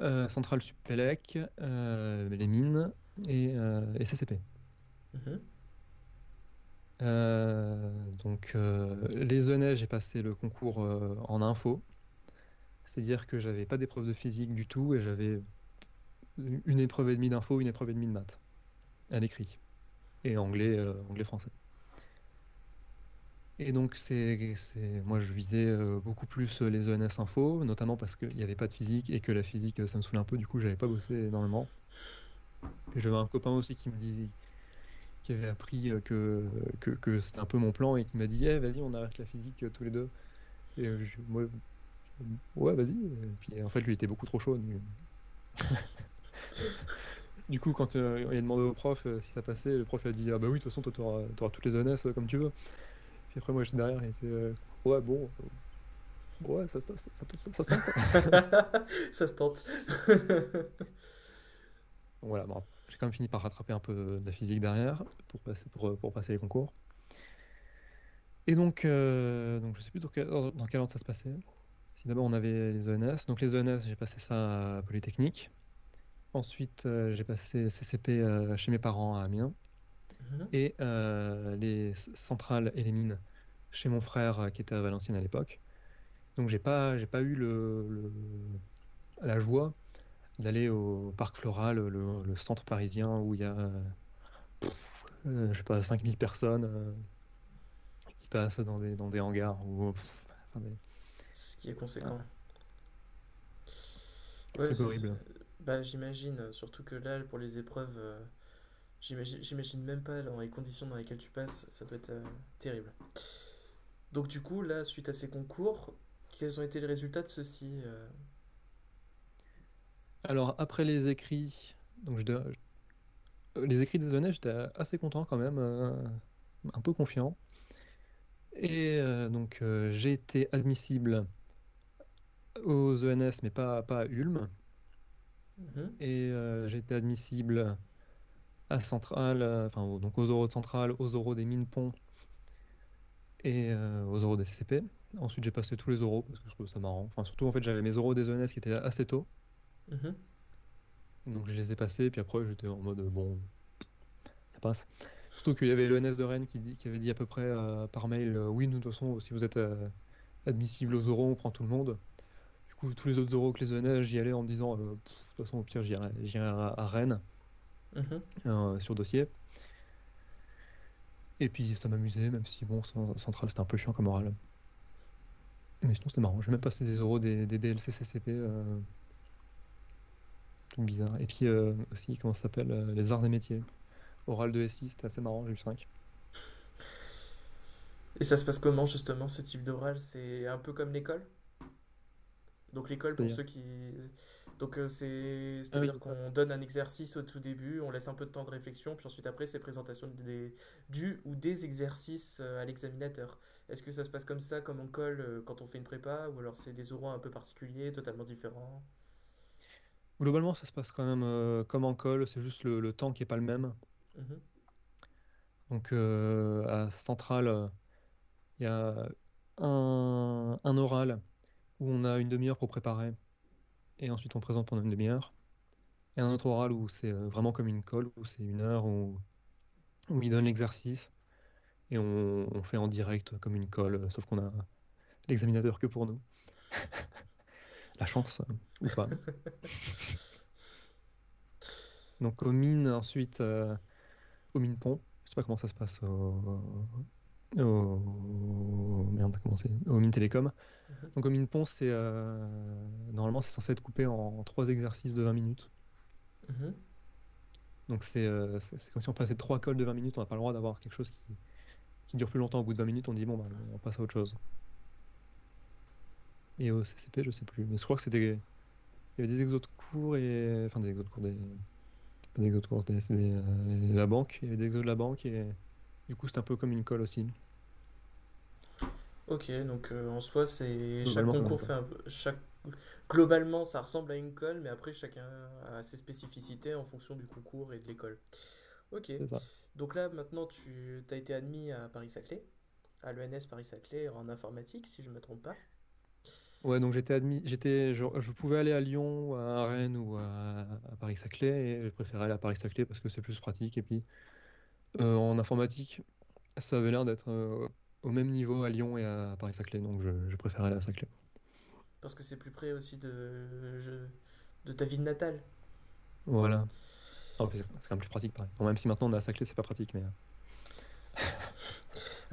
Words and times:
euh, 0.00 0.28
Centrale 0.28 0.62
Supélec, 0.62 1.38
euh, 1.60 2.28
les 2.28 2.46
mines 2.46 2.92
et, 3.28 3.54
et 3.98 4.04
CCP. 4.04 4.40
Mhm. 5.14 5.40
donc, 8.22 8.54
les 9.14 9.50
ENS, 9.50 9.76
j'ai 9.76 9.86
passé 9.86 10.22
le 10.22 10.34
concours 10.34 10.78
en 10.78 11.42
info, 11.42 11.82
c'est-à-dire 12.84 13.26
que 13.26 13.38
j'avais 13.38 13.66
pas 13.66 13.76
d'épreuve 13.76 14.06
de 14.06 14.12
physique 14.12 14.54
du 14.54 14.66
tout 14.66 14.94
et 14.94 15.00
j'avais 15.00 15.42
une 16.38 16.80
épreuve 16.80 17.10
et 17.10 17.16
demie 17.16 17.28
d'info, 17.28 17.60
une 17.60 17.66
épreuve 17.66 17.90
et 17.90 17.94
demie 17.94 18.06
de 18.06 18.12
maths 18.12 18.40
à 19.10 19.20
l'écrit 19.20 19.58
et 20.24 20.36
anglais, 20.36 20.76
euh, 20.78 20.94
anglais-français. 21.10 21.50
Et 23.58 23.72
donc, 23.72 23.96
c'est, 23.96 24.56
moi, 25.04 25.20
je 25.20 25.32
visais 25.32 25.66
euh, 25.66 26.00
beaucoup 26.00 26.26
plus 26.26 26.62
les 26.62 26.88
ENS 26.92 27.20
Info, 27.20 27.64
notamment 27.64 27.96
parce 27.96 28.16
qu'il 28.16 28.34
n'y 28.34 28.42
avait 28.42 28.56
pas 28.56 28.66
de 28.66 28.72
physique 28.72 29.10
et 29.10 29.20
que 29.20 29.30
la 29.30 29.42
physique, 29.42 29.86
ça 29.86 29.98
me 29.98 30.02
saoulait 30.02 30.18
un 30.18 30.24
peu, 30.24 30.36
du 30.36 30.46
coup, 30.46 30.58
j'avais 30.58 30.76
pas 30.76 30.86
bossé 30.86 31.14
énormément. 31.14 31.68
Et 32.96 33.00
j'avais 33.00 33.16
un 33.16 33.26
copain 33.26 33.50
aussi 33.50 33.76
qui 33.76 33.88
me 33.88 33.96
disait, 33.96 34.28
qui 35.22 35.32
avait 35.32 35.48
appris 35.48 35.90
euh, 35.90 36.00
que, 36.00 36.90
que, 37.00 37.20
c'était 37.20 37.40
un 37.40 37.46
peu 37.46 37.58
mon 37.58 37.72
plan 37.72 37.96
et 37.96 38.04
qui 38.04 38.16
m'a 38.16 38.26
dit, 38.26 38.46
eh, 38.46 38.58
vas-y, 38.58 38.80
on 38.80 38.94
arrête 38.94 39.18
la 39.18 39.26
physique 39.26 39.64
tous 39.72 39.84
les 39.84 39.90
deux. 39.90 40.08
Et 40.78 40.88
moi, 41.28 41.44
ouais, 42.56 42.74
vas-y. 42.74 42.96
Et 43.54 43.62
en 43.62 43.68
fait, 43.68 43.80
lui, 43.80 43.92
était 43.94 44.06
beaucoup 44.06 44.26
trop 44.26 44.38
chaud. 44.38 44.58
Du 47.48 47.58
coup, 47.58 47.72
quand 47.72 47.96
euh, 47.96 48.24
il 48.30 48.38
a 48.38 48.40
demandé 48.40 48.62
au 48.62 48.72
prof 48.72 49.02
euh, 49.06 49.20
si 49.20 49.32
ça 49.32 49.42
passait, 49.42 49.76
le 49.76 49.84
prof 49.84 50.04
a 50.06 50.12
dit 50.12 50.30
Ah 50.30 50.38
bah 50.38 50.46
oui, 50.46 50.58
de 50.58 50.62
toute 50.62 50.72
façon, 50.72 50.82
toi, 50.82 50.92
tu 50.94 51.00
auras, 51.00 51.50
toutes 51.50 51.64
les 51.64 51.76
ENS 51.76 52.06
euh, 52.06 52.12
comme 52.12 52.26
tu 52.26 52.36
veux. 52.36 52.52
Puis 53.28 53.38
après, 53.38 53.52
moi, 53.52 53.64
j'étais 53.64 53.76
derrière 53.76 54.02
et 54.04 54.10
était 54.10 54.52
Ouais, 54.84 55.00
bon. 55.00 55.30
Ouais, 56.42 56.66
ça, 56.68 56.80
ça, 56.80 56.94
ça, 56.96 57.08
ça, 57.52 57.62
se 57.62 57.70
tente. 57.70 58.84
ça 59.12 59.26
se 59.28 59.32
tente. 59.32 59.64
voilà, 62.22 62.46
bon, 62.46 62.62
j'ai 62.88 62.96
quand 62.98 63.06
même 63.06 63.12
fini 63.12 63.28
par 63.28 63.42
rattraper 63.42 63.72
un 63.72 63.78
peu 63.78 63.94
de 63.94 64.26
la 64.26 64.32
physique 64.32 64.60
derrière 64.60 65.04
pour 65.28 65.40
passer, 65.40 65.64
pour, 65.70 65.96
pour 65.98 66.12
passer 66.12 66.32
les 66.32 66.38
concours. 66.40 66.72
Et 68.48 68.56
donc, 68.56 68.84
donc 68.84 69.76
je 69.76 69.82
sais 69.82 69.90
plus 69.92 70.00
dans 70.00 70.08
quel, 70.08 70.26
dans 70.26 70.66
quel 70.68 70.80
ordre 70.80 70.92
ça 70.92 70.98
se 70.98 71.04
passait. 71.04 71.38
Si 71.94 72.08
d'abord 72.08 72.24
on 72.24 72.32
avait 72.32 72.72
les 72.72 72.88
ENS. 72.88 73.26
Donc 73.28 73.40
les 73.40 73.54
ENS, 73.54 73.82
j'ai 73.86 73.94
passé 73.94 74.18
ça 74.18 74.78
à 74.78 74.82
Polytechnique. 74.82 75.48
Ensuite, 76.34 76.86
euh, 76.86 77.14
j'ai 77.14 77.24
passé 77.24 77.68
CCP 77.68 78.20
euh, 78.20 78.56
chez 78.56 78.70
mes 78.70 78.78
parents 78.78 79.16
à 79.16 79.24
Amiens. 79.24 79.52
Mhm. 80.30 80.48
Et 80.52 80.74
euh, 80.80 81.56
les 81.56 81.92
centrales 82.14 82.72
et 82.74 82.84
les 82.84 82.92
mines 82.92 83.18
chez 83.70 83.88
mon 83.88 84.00
frère 84.00 84.50
qui 84.52 84.62
était 84.62 84.74
à 84.74 84.80
Valenciennes 84.80 85.16
à 85.16 85.20
l'époque. 85.20 85.60
Donc 86.36 86.48
j'ai 86.48 86.58
pas, 86.58 86.96
j'ai 86.96 87.06
pas 87.06 87.20
eu 87.20 87.34
le, 87.34 88.10
la 89.20 89.38
joie 89.40 89.74
d'aller 90.38 90.70
au 90.70 91.12
parc 91.16 91.36
floral, 91.36 91.76
le, 91.76 92.36
centre 92.36 92.64
parisien 92.64 93.18
où 93.18 93.34
il 93.34 93.40
y 93.40 93.44
a, 93.44 93.70
je 95.26 95.54
sais 95.54 95.62
pas, 95.62 95.82
5000 95.82 96.16
personnes 96.16 96.94
qui 98.16 98.26
passent 98.26 98.60
dans 98.60 98.76
des, 98.76 98.96
dans 98.96 99.10
des 99.10 99.20
hangars. 99.20 99.58
Ou, 99.66 99.94
Ce 101.32 101.56
qui 101.58 101.70
est 101.70 101.74
conséquent. 101.74 102.18
c'est 104.56 104.80
horrible. 104.80 105.16
Bah, 105.64 105.80
j'imagine, 105.82 106.40
euh, 106.40 106.52
surtout 106.52 106.82
que 106.82 106.96
là, 106.96 107.20
pour 107.20 107.38
les 107.38 107.56
épreuves, 107.58 107.96
euh, 107.96 108.18
j'imagine 109.00 109.84
même 109.84 110.02
pas 110.02 110.22
dans 110.22 110.40
les 110.40 110.48
conditions 110.48 110.88
dans 110.88 110.96
lesquelles 110.96 111.18
tu 111.18 111.30
passes, 111.30 111.66
ça 111.68 111.84
doit 111.84 111.98
être 111.98 112.10
euh, 112.10 112.24
terrible. 112.58 112.92
Donc, 114.10 114.26
du 114.26 114.40
coup, 114.40 114.60
là, 114.62 114.82
suite 114.82 115.08
à 115.08 115.12
ces 115.12 115.30
concours, 115.30 115.94
quels 116.30 116.58
ont 116.58 116.64
été 116.64 116.80
les 116.80 116.86
résultats 116.86 117.22
de 117.22 117.28
ceux-ci 117.28 117.82
Alors, 120.24 120.56
après 120.58 120.84
les 120.84 121.08
écrits, 121.08 121.76
donc 122.04 122.18
je, 122.18 123.60
les 123.60 123.82
écrits 123.82 123.98
des 123.98 124.14
ENS, 124.14 124.32
j'étais 124.32 124.54
assez 124.74 124.98
content 124.98 125.24
quand 125.24 125.38
même, 125.38 125.58
un 125.58 126.80
peu 126.82 126.92
confiant. 126.92 127.36
Et 128.54 129.00
donc, 129.30 129.62
j'ai 129.92 130.12
été 130.12 130.48
admissible 130.52 131.26
aux 132.64 133.04
ENS, 133.04 133.40
mais 133.42 133.50
pas 133.50 133.78
à 133.88 134.04
Ulm. 134.06 134.48
Mhm. 135.58 135.92
Et 136.00 136.30
euh, 136.30 136.68
j'ai 136.68 136.78
été 136.78 136.94
admissible 136.94 137.76
à 138.70 138.80
Centrale, 138.80 139.42
euh, 139.42 139.66
enfin 139.66 139.98
donc 139.98 140.18
aux 140.18 140.28
oraux 140.30 140.46
de 140.46 140.52
Centrale, 140.52 140.94
aux 140.98 141.14
oraux 141.14 141.34
des 141.34 141.44
mines 141.44 141.66
ponts 141.66 141.92
et 143.44 143.70
euh, 143.72 144.04
aux 144.06 144.22
oraux 144.22 144.36
des 144.36 144.44
CCP. 144.44 144.82
Ensuite 145.18 145.44
j'ai 145.44 145.50
passé 145.50 145.76
tous 145.76 145.90
les 145.90 146.02
oraux 146.02 146.22
parce 146.22 146.40
que 146.40 146.48
je 146.48 146.54
trouve 146.54 146.66
ça 146.66 146.80
marrant. 146.80 147.04
Enfin 147.10 147.24
surtout 147.24 147.46
en 147.46 147.52
fait 147.52 147.62
j'avais 147.62 147.82
mes 147.82 147.96
oraux 147.96 148.14
des 148.14 148.30
ENS 148.30 148.46
qui 148.46 148.58
étaient 148.58 148.72
assez 148.72 149.04
tôt. 149.04 149.26
Mhm. 149.90 150.14
Donc 151.26 151.46
je 151.46 151.52
les 151.52 151.70
ai 151.70 151.76
passés, 151.76 152.10
puis 152.10 152.20
après 152.20 152.44
j'étais 152.46 152.66
en 152.66 152.78
mode 152.78 153.00
bon, 153.08 153.38
ça 154.52 154.60
passe. 154.60 154.86
Surtout 155.30 155.54
qu'il 155.54 155.68
y 155.68 155.70
avait 155.70 155.88
l'ENS 155.88 156.16
de 156.16 156.24
Rennes 156.24 156.46
qui, 156.46 156.58
dit, 156.60 156.76
qui 156.76 156.88
avait 156.88 156.98
dit 156.98 157.10
à 157.10 157.14
peu 157.14 157.26
près 157.26 157.50
par 157.92 158.08
mail 158.08 158.36
oui, 158.38 158.66
nous 158.66 158.78
de 158.78 158.82
toute 158.82 158.92
façon, 158.92 159.20
si 159.20 159.32
vous 159.32 159.44
êtes 159.44 159.58
admissible 160.46 160.94
aux 160.94 161.08
oraux, 161.08 161.30
on 161.30 161.34
prend 161.34 161.50
tout 161.50 161.62
le 161.62 161.68
monde 161.68 161.98
tous 162.90 163.08
les 163.08 163.18
autres 163.18 163.34
euros 163.34 163.52
que 163.52 163.60
les 163.60 163.72
ENS, 163.72 164.02
j'y 164.02 164.18
allais 164.18 164.32
en 164.32 164.42
me 164.42 164.46
disant, 164.46 164.74
euh, 164.74 164.76
de 164.76 164.98
toute 165.36 165.46
façon, 165.46 165.58
au 165.58 165.62
pire, 165.62 165.82
j'irai 165.82 166.08
à, 166.38 166.86
Rennes 166.86 167.20
mhm. 167.94 168.20
euh, 168.46 168.80
sur 168.80 168.94
dossier. 168.94 169.28
Et 171.40 171.48
puis 171.48 171.74
ça 171.74 171.88
m'amusait, 171.88 172.30
même 172.30 172.46
si 172.46 172.64
bon, 172.64 172.82
Central 173.16 173.50
c'était 173.50 173.60
un 173.60 173.64
peu 173.64 173.76
chiant 173.76 173.92
comme 173.92 174.06
oral. 174.06 174.32
Mais 175.82 175.94
sinon 175.94 176.08
c'était 176.08 176.20
marrant, 176.20 176.40
j'ai 176.40 176.52
même 176.52 176.60
passé 176.60 176.84
des 176.84 176.96
euros 176.96 177.18
des, 177.18 177.46
des 177.46 177.58
DLC 177.58 177.90
CCP. 177.90 178.30
Euh... 178.30 178.78
bizarre. 180.78 181.20
Et 181.20 181.26
puis 181.26 181.46
euh, 181.46 181.74
aussi, 181.90 182.16
comment 182.16 182.32
ça 182.32 182.42
s'appelle 182.42 182.86
Les 182.94 183.10
arts 183.10 183.22
des 183.22 183.28
métiers. 183.28 183.62
Oral 184.28 184.52
de 184.52 184.68
SI, 184.68 184.90
c'était 184.90 185.06
assez 185.06 185.20
marrant, 185.20 185.44
j'ai 185.46 185.54
eu 185.54 185.56
5. 185.56 185.88
Et 188.20 188.24
ça 188.24 188.36
se 188.36 188.44
passe 188.44 188.60
comment 188.60 188.86
justement 188.86 189.26
ce 189.26 189.42
type 189.42 189.64
d'oral? 189.64 189.98
C'est 189.98 190.46
un 190.46 190.58
peu 190.58 190.72
comme 190.72 190.92
l'école? 190.92 191.22
Donc 192.72 192.88
l'école, 192.88 193.14
pour 193.14 193.28
ceux 193.30 193.42
qui... 193.42 193.62
Donc 194.58 194.78
euh, 194.78 194.88
c'est... 194.88 195.58
Ah 195.60 195.64
C'est-à-dire 195.64 195.98
qu'on 195.98 196.30
donne 196.30 196.52
un 196.52 196.60
exercice 196.60 197.16
au 197.16 197.22
tout 197.22 197.40
début, 197.40 197.80
on 197.80 197.90
laisse 197.90 198.08
un 198.08 198.14
peu 198.14 198.26
de 198.26 198.30
temps 198.30 198.44
de 198.44 198.50
réflexion, 198.50 198.94
puis 198.94 199.06
ensuite 199.06 199.26
après 199.26 199.46
c'est 199.46 199.58
présentation 199.58 200.08
des... 200.08 200.54
du 200.88 201.20
ou 201.24 201.34
des 201.34 201.64
exercices 201.64 202.40
euh, 202.40 202.60
à 202.60 202.64
l'examinateur. 202.64 203.38
Est-ce 203.68 203.82
que 203.82 203.92
ça 203.92 204.04
se 204.04 204.08
passe 204.08 204.24
comme 204.24 204.40
ça, 204.40 204.60
comme 204.60 204.80
en 204.80 204.86
colle, 204.86 205.20
euh, 205.20 205.42
quand 205.44 205.62
on 205.62 205.66
fait 205.66 205.78
une 205.78 205.84
prépa, 205.84 206.28
ou 206.28 206.38
alors 206.40 206.56
c'est 206.56 206.72
des 206.72 206.92
oraux 206.92 207.08
un 207.08 207.18
peu 207.18 207.30
particuliers, 207.30 207.92
totalement 207.92 208.24
différents? 208.24 208.82
Globalement, 210.20 210.54
ça 210.54 210.66
se 210.66 210.72
passe 210.72 210.92
quand 210.92 211.04
même 211.04 211.64
comme 211.64 211.84
en 211.84 211.94
colle, 211.94 212.26
c'est 212.28 212.40
juste 212.40 212.62
le, 212.64 212.92
temps 212.92 213.12
qui 213.12 213.24
est 213.24 213.26
pas 213.26 213.36
le 213.36 213.42
même. 213.42 213.74
Mhm. 214.16 214.40
Donc 215.70 215.92
à 215.92 216.90
Centrale, 216.90 217.70
il 218.60 218.64
y 218.64 218.66
a 218.66 219.08
un, 219.58 220.60
un 220.62 220.78
oral 220.78 221.20
où 221.80 221.90
on 221.90 222.04
a 222.04 222.18
une 222.18 222.28
demi-heure 222.28 222.58
pour 222.58 222.68
préparer, 222.68 223.14
et 223.98 224.10
ensuite 224.10 224.36
on 224.36 224.40
présente 224.40 224.66
pendant 224.66 224.82
une 224.82 224.90
demi-heure. 224.90 225.34
Et 226.16 226.20
un 226.20 226.30
autre 226.32 226.46
oral 226.46 226.72
où 226.72 226.88
c'est 226.88 227.12
vraiment 227.12 227.52
comme 227.52 227.68
une 227.68 227.82
colle, 227.82 228.10
où 228.16 228.24
c'est 228.24 228.42
une 228.42 228.60
heure, 228.60 228.84
où, 228.84 229.18
où 230.10 230.22
il 230.22 230.30
donne 230.30 230.44
l'exercice. 230.44 231.10
Et 231.90 231.98
on, 231.98 232.48
on, 232.54 232.62
fait 232.62 232.76
en 232.76 232.88
direct 232.88 233.38
comme 233.38 233.54
une 233.54 233.68
colle, 233.68 234.10
sauf 234.10 234.26
qu'on 234.26 234.38
a 234.38 234.52
l'examinateur 235.28 235.78
que 235.78 235.86
pour 235.86 236.06
nous. 236.06 236.20
La 238.00 238.06
chance, 238.06 238.40
ou 238.80 238.88
pas. 238.88 239.08
Donc 242.20 242.42
aux 242.42 242.52
mines, 242.52 242.88
ensuite, 242.88 243.40
euh, 243.40 243.76
aux 244.54 244.60
mines 244.60 244.78
pont. 244.78 245.00
Je 245.24 245.30
sais 245.30 245.34
pas 245.34 245.42
comment 245.42 245.56
ça 245.56 245.68
se 245.68 245.74
passe 245.74 246.02
au, 246.02 246.62
au... 247.58 249.08
Merde, 249.12 249.38
comment 249.42 249.56
c'est? 249.56 249.70
Aux 249.88 249.98
mines 249.98 250.10
télécom. 250.10 250.52
Mhm. 250.92 251.10
Donc 251.14 251.26
aux 251.26 251.30
mines 251.30 251.48
pont, 251.48 251.64
c'est 251.64 251.88
euh, 251.90 252.46
normalement 253.12 253.42
c'est 253.42 253.50
censé 253.50 253.72
être 253.72 253.82
coupé 253.82 254.06
en 254.06 254.42
trois 254.44 254.68
exercices 254.68 255.14
de 255.14 255.22
20 255.22 255.32
minutes. 255.32 255.70
Mhm. 256.48 256.74
Donc 257.88 258.04
euh, 258.16 258.60
c'est 258.60 258.92
comme 258.92 259.02
si 259.02 259.08
on 259.08 259.12
passait 259.12 259.34
trois 259.34 259.58
cols 259.58 259.76
de 259.76 259.84
20 259.84 259.94
minutes, 259.94 260.18
on 260.18 260.20
n'a 260.20 260.26
pas 260.26 260.34
le 260.34 260.40
droit 260.40 260.52
d'avoir 260.52 260.80
quelque 260.80 260.94
chose 260.94 261.10
qui, 261.10 261.36
qui, 262.06 262.16
dure 262.16 262.30
plus 262.30 262.38
longtemps. 262.38 262.60
Au 262.60 262.64
bout 262.64 262.72
de 262.72 262.78
20 262.78 262.84
minutes, 262.84 263.08
on 263.08 263.14
dit 263.14 263.26
bon, 263.26 263.36
bah, 263.36 263.44
on 263.74 263.78
passe 263.78 263.98
à 263.98 264.02
autre 264.02 264.12
chose. 264.12 264.34
Et 266.58 266.70
au 266.70 266.84
CCP, 266.84 267.24
je 267.24 267.30
sais 267.30 267.44
plus. 267.44 267.64
Mais 267.64 267.78
je 267.78 267.84
crois 267.84 267.96
que 267.96 268.02
c'était. 268.02 268.38
Il 269.18 269.20
y 269.20 269.24
avait 269.24 269.28
des 269.28 269.42
exos 269.42 269.60
de 269.60 269.66
cours 269.76 270.16
et. 270.16 270.64
Enfin, 270.66 270.80
des 270.80 270.90
exos 270.90 271.04
de 271.04 271.10
cours, 271.10 271.22
des. 271.22 271.34
Pas 272.34 272.40
des 272.40 272.48
exos 272.48 272.62
de 272.62 272.66
cours, 272.66 272.80
c'était 272.80 272.98
euh, 273.12 273.94
la 273.94 274.06
banque. 274.06 274.38
Il 274.42 274.46
y 274.46 274.48
avait 274.48 274.56
des 274.56 274.66
exos 274.66 274.82
de 274.82 274.86
la 274.86 274.94
banque 274.94 275.26
et. 275.26 275.44
Du 276.08 276.16
coup, 276.16 276.26
c'était 276.26 276.38
un 276.38 276.42
peu 276.42 276.56
comme 276.56 276.72
une 276.72 276.84
colle 276.84 277.00
aussi. 277.00 277.26
Ok, 279.32 279.50
donc 279.66 279.90
euh, 279.92 280.10
en 280.10 280.20
soi, 280.20 280.46
c'est 280.46 281.06
chaque 281.06 281.24
concours 281.24 281.60
fait 281.60 281.72
un... 281.72 281.88
chaque 282.06 282.36
globalement, 283.08 283.64
ça 283.64 283.80
ressemble 283.80 284.12
à 284.12 284.16
une 284.16 284.34
colle, 284.34 284.60
mais 284.60 284.68
après, 284.68 284.92
chacun 284.92 285.24
a 285.72 285.82
ses 285.82 285.96
spécificités 285.96 286.74
en 286.74 286.84
fonction 286.84 287.16
du 287.16 287.26
concours 287.26 287.72
et 287.72 287.78
de 287.78 287.86
l'école. 287.86 288.18
Ok. 288.90 289.10
Donc 289.74 289.94
là, 289.94 290.10
maintenant, 290.10 290.46
tu 290.46 291.02
as 291.10 291.16
été 291.16 291.32
admis 291.32 291.72
à 291.72 291.88
Paris-Saclay, 291.88 292.42
à 293.02 293.14
l'ENS 293.14 293.46
Paris-Saclay 293.48 294.10
en 294.10 294.28
informatique, 294.28 294.86
si 294.86 295.02
je 295.02 295.08
ne 295.08 295.14
me 295.14 295.20
trompe 295.20 295.42
pas. 295.42 295.56
Ouais, 296.62 296.78
donc 296.78 296.92
j'étais 296.92 297.14
admis, 297.14 297.40
j'étais, 297.44 297.94
je, 297.94 298.30
pouvais 298.32 298.58
aller 298.58 298.72
à 298.72 298.80
Lyon, 298.80 299.34
à 299.34 299.66
Rennes 299.66 299.96
ou 299.96 300.18
à, 300.18 300.66
Paris-Saclay, 301.00 301.48
et 301.48 301.84
je 301.84 301.88
préférais 301.88 302.24
aller 302.24 302.34
à 302.34 302.38
Paris-Saclay 302.38 302.84
parce 302.84 303.00
que 303.00 303.08
c'est 303.08 303.22
plus 303.22 303.40
pratique. 303.40 303.78
Et 303.78 303.82
puis, 303.82 304.04
euh, 305.00 305.16
en 305.16 305.38
informatique, 305.38 306.02
ça 306.58 306.76
avait 306.76 306.90
l'air 306.90 307.06
d'être 307.06 307.30
euh, 307.30 307.66
au 308.02 308.10
même 308.10 308.28
niveau 308.28 308.64
à 308.64 308.68
Lyon 308.68 308.98
et 308.98 309.04
à 309.04 309.36
Paris-Saclay, 309.38 309.80
donc 309.80 310.02
je, 310.02 310.10
je 310.28 310.36
préférais 310.36 310.68
aller 310.68 310.76
à 310.76 310.80
Saclay. 310.80 311.08
Parce 312.00 312.14
que 312.14 312.22
c'est 312.22 312.36
plus 312.36 312.50
près 312.50 312.72
aussi 312.72 312.96
de, 312.96 314.08
de 314.64 314.72
ta 314.72 314.84
ville 314.84 315.02
natale. 315.02 315.40
Voilà. 316.26 316.66
c'est 317.38 317.44
quand 317.62 317.90
même 317.92 317.98
plus 318.00 318.08
pratique, 318.08 318.34
pareil. 318.34 318.50
même 318.60 318.76
si 318.76 318.88
maintenant 318.88 319.08
on 319.08 319.12
est 319.12 319.16
à 319.16 319.20
Saclay, 319.20 319.46
c'est 319.46 319.54
pas 319.54 319.62
pratique, 319.62 319.94
mais. 319.94 320.02
Euh. 320.02 321.20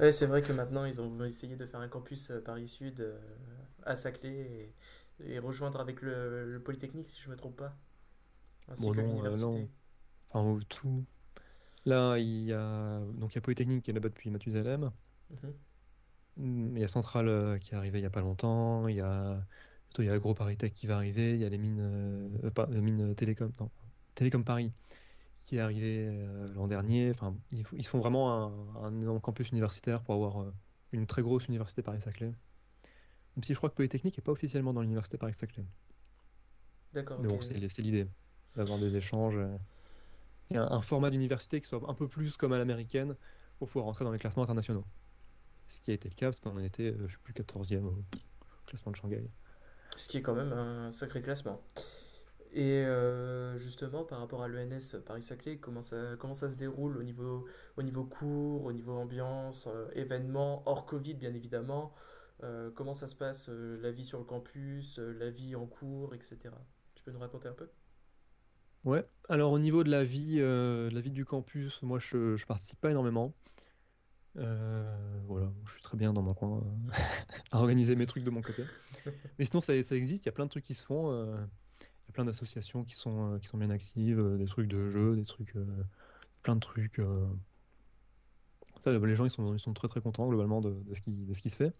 ouais, 0.00 0.12
c'est 0.12 0.26
vrai 0.26 0.42
que 0.42 0.52
maintenant 0.52 0.84
ils 0.84 1.00
ont 1.00 1.24
essayé 1.24 1.56
de 1.56 1.66
faire 1.66 1.80
un 1.80 1.88
campus 1.88 2.30
euh, 2.30 2.40
Paris 2.40 2.66
Sud 2.66 3.00
euh, 3.00 3.18
à 3.84 3.94
Saclay 3.94 4.72
et, 5.24 5.38
rejoindre 5.38 5.80
avec 5.80 6.02
le, 6.02 6.60
Polytechnique, 6.64 7.08
si 7.08 7.20
je 7.20 7.30
me 7.30 7.36
trompe 7.36 7.56
pas. 7.56 7.76
Ainsi 8.68 8.86
bon, 8.86 8.92
que 8.92 9.00
l'université. 9.00 9.68
enfin, 10.32 10.58
tout. 10.68 11.04
Là, 11.84 12.16
il 12.18 12.44
y 12.44 12.52
a 12.52 13.00
donc 13.14 13.32
il 13.32 13.36
y 13.36 13.38
a 13.38 13.40
Polytechnique 13.40 13.84
qui 13.84 13.90
est 13.90 13.94
là-bas 13.94 14.08
depuis 14.08 14.30
Mathusalem. 14.30 14.90
Mhm. 15.30 15.54
Il 16.76 16.78
y 16.78 16.84
a 16.84 16.88
Centrale 16.88 17.28
euh, 17.28 17.58
qui 17.58 17.74
est 17.74 17.76
arrivé 17.76 17.98
il 17.98 18.02
n'y 18.02 18.06
a 18.06 18.10
pas 18.10 18.20
longtemps, 18.20 18.88
il 18.88 18.96
y 18.96 19.00
a, 19.00 19.42
il 19.98 20.04
y 20.04 20.08
a 20.08 20.68
qui 20.70 20.86
va 20.86 20.96
arriver, 20.96 21.34
il 21.34 21.40
y 21.40 21.44
a 21.44 21.48
les 21.48 21.58
mines, 21.58 21.80
euh, 22.44 22.50
pas, 22.50 22.66
les 22.70 22.80
mines 22.80 23.14
Télécom, 23.14 23.52
non, 23.60 23.70
Télécom 24.14 24.44
Paris 24.44 24.72
qui 25.38 25.56
est 25.56 25.60
arrivé 25.60 26.06
euh, 26.08 26.52
l'an 26.54 26.68
dernier. 26.68 27.10
Enfin, 27.10 27.34
ils, 27.50 27.64
ils, 27.72 27.86
font 27.86 27.98
vraiment 27.98 28.44
un, 28.84 29.08
un, 29.08 29.20
campus 29.20 29.50
universitaire 29.50 30.02
pour 30.02 30.14
avoir 30.14 30.52
une 30.92 31.06
très 31.06 31.22
grosse 31.22 31.46
université 31.46 31.82
Paris-Saclay. 31.82 32.26
Même 32.26 33.42
si 33.42 33.54
je 33.54 33.58
crois 33.58 33.70
que 33.70 33.74
Polytechnique 33.74 34.18
n'est 34.18 34.22
pas 34.22 34.32
officiellement 34.32 34.74
dans 34.74 34.82
l'université 34.82 35.16
Paris-Saclay. 35.16 35.64
D'accord. 36.92 37.20
Mais 37.20 37.28
bon, 37.28 37.40
c'est 37.40 37.82
l'idée 37.82 38.06
d'avoir 38.54 38.78
des 38.78 38.96
échanges 38.96 39.38
et 40.50 40.56
un, 40.58 40.70
un 40.70 40.82
format 40.82 41.10
d'université 41.10 41.60
qui 41.60 41.68
soit 41.68 41.80
un 41.88 41.94
peu 41.94 42.06
plus 42.06 42.36
comme 42.36 42.52
à 42.52 42.58
l'américaine 42.58 43.16
pour 43.58 43.68
pouvoir 43.68 43.86
rentrer 43.86 44.04
dans 44.04 44.12
les 44.12 44.18
classements 44.18 44.42
internationaux 44.42 44.84
ce 45.70 45.80
qui 45.80 45.90
a 45.90 45.94
été 45.94 46.08
le 46.08 46.14
cas 46.14 46.26
parce 46.26 46.40
qu'on 46.40 46.58
était, 46.58 46.92
euh, 46.92 47.06
je 47.06 47.12
sais 47.12 47.20
plus, 47.22 47.32
14e 47.32 47.84
au 47.84 47.94
classement 48.66 48.92
de 48.92 48.96
Shanghai. 48.96 49.30
Ce 49.96 50.08
qui 50.08 50.18
est 50.18 50.22
quand 50.22 50.34
même 50.34 50.52
un 50.52 50.90
sacré 50.90 51.22
classement. 51.22 51.62
Et 52.52 52.84
euh, 52.84 53.56
justement, 53.58 54.04
par 54.04 54.18
rapport 54.18 54.42
à 54.42 54.48
l'ENS 54.48 54.96
Paris-Saclay, 55.06 55.58
comment 55.58 55.82
ça, 55.82 56.16
comment 56.18 56.34
ça 56.34 56.48
se 56.48 56.56
déroule 56.56 56.96
au 56.96 57.02
niveau, 57.04 57.46
au 57.76 57.82
niveau 57.82 58.04
cours, 58.04 58.64
au 58.64 58.72
niveau 58.72 58.92
ambiance, 58.92 59.68
euh, 59.68 59.88
événements, 59.94 60.64
hors 60.66 60.86
Covid 60.86 61.14
bien 61.14 61.34
évidemment 61.34 61.94
Comment 62.74 62.94
ça 62.94 63.06
se 63.06 63.14
passe, 63.14 63.50
la 63.50 63.90
vie 63.90 64.02
sur 64.02 64.18
le 64.18 64.24
campus, 64.24 64.98
la 64.98 65.28
vie 65.28 65.54
en 65.56 65.66
cours, 65.66 66.14
etc. 66.14 66.38
Tu 66.94 67.02
peux 67.02 67.10
nous 67.10 67.18
raconter 67.18 67.48
un 67.48 67.52
peu? 67.52 67.68
Ouais, 68.82 69.06
alors 69.28 69.52
au 69.52 69.58
niveau 69.58 69.84
de 69.84 69.90
la 69.90 70.04
vie, 70.04 70.38
la 70.38 71.00
vie 71.00 71.10
du 71.10 71.26
campus, 71.26 71.82
moi 71.82 71.98
je, 71.98 72.36
je 72.36 72.46
participe 72.46 72.80
pas 72.80 72.92
énormément. 72.92 73.34
Euh, 74.36 75.20
voilà, 75.26 75.52
je 75.66 75.72
suis 75.72 75.82
très 75.82 75.96
bien 75.96 76.12
dans 76.12 76.22
mon 76.22 76.34
coin 76.34 76.58
euh, 76.58 76.90
à 77.50 77.58
organiser 77.58 77.96
mes 77.96 78.06
trucs 78.06 78.24
de 78.24 78.30
mon 78.30 78.42
côté. 78.42 78.64
Mais 79.38 79.44
sinon, 79.44 79.60
ça, 79.60 79.80
ça 79.82 79.96
existe, 79.96 80.24
il 80.24 80.26
y 80.26 80.28
a 80.28 80.32
plein 80.32 80.44
de 80.44 80.50
trucs 80.50 80.64
qui 80.64 80.74
se 80.74 80.84
font. 80.84 81.10
Euh, 81.10 81.36
il 81.80 82.08
y 82.08 82.10
a 82.10 82.12
plein 82.12 82.24
d'associations 82.24 82.84
qui 82.84 82.94
sont, 82.94 83.38
qui 83.40 83.46
sont 83.46 83.58
bien 83.58 83.70
actives, 83.70 84.36
des 84.36 84.46
trucs 84.46 84.68
de 84.68 84.88
jeux, 84.90 85.16
des 85.16 85.24
trucs, 85.24 85.54
plein 86.42 86.56
de 86.56 86.60
trucs. 86.60 87.00
Ça, 88.80 88.92
les 88.92 89.16
gens 89.16 89.26
ils 89.26 89.30
sont, 89.30 89.54
ils 89.54 89.60
sont 89.60 89.74
très 89.74 89.86
très 89.86 90.00
contents 90.00 90.26
globalement 90.26 90.60
de, 90.60 90.70
de, 90.70 90.94
ce, 90.94 91.00
qui, 91.00 91.12
de 91.12 91.32
ce 91.34 91.40
qui 91.40 91.50
se 91.50 91.56
fait. 91.56 91.72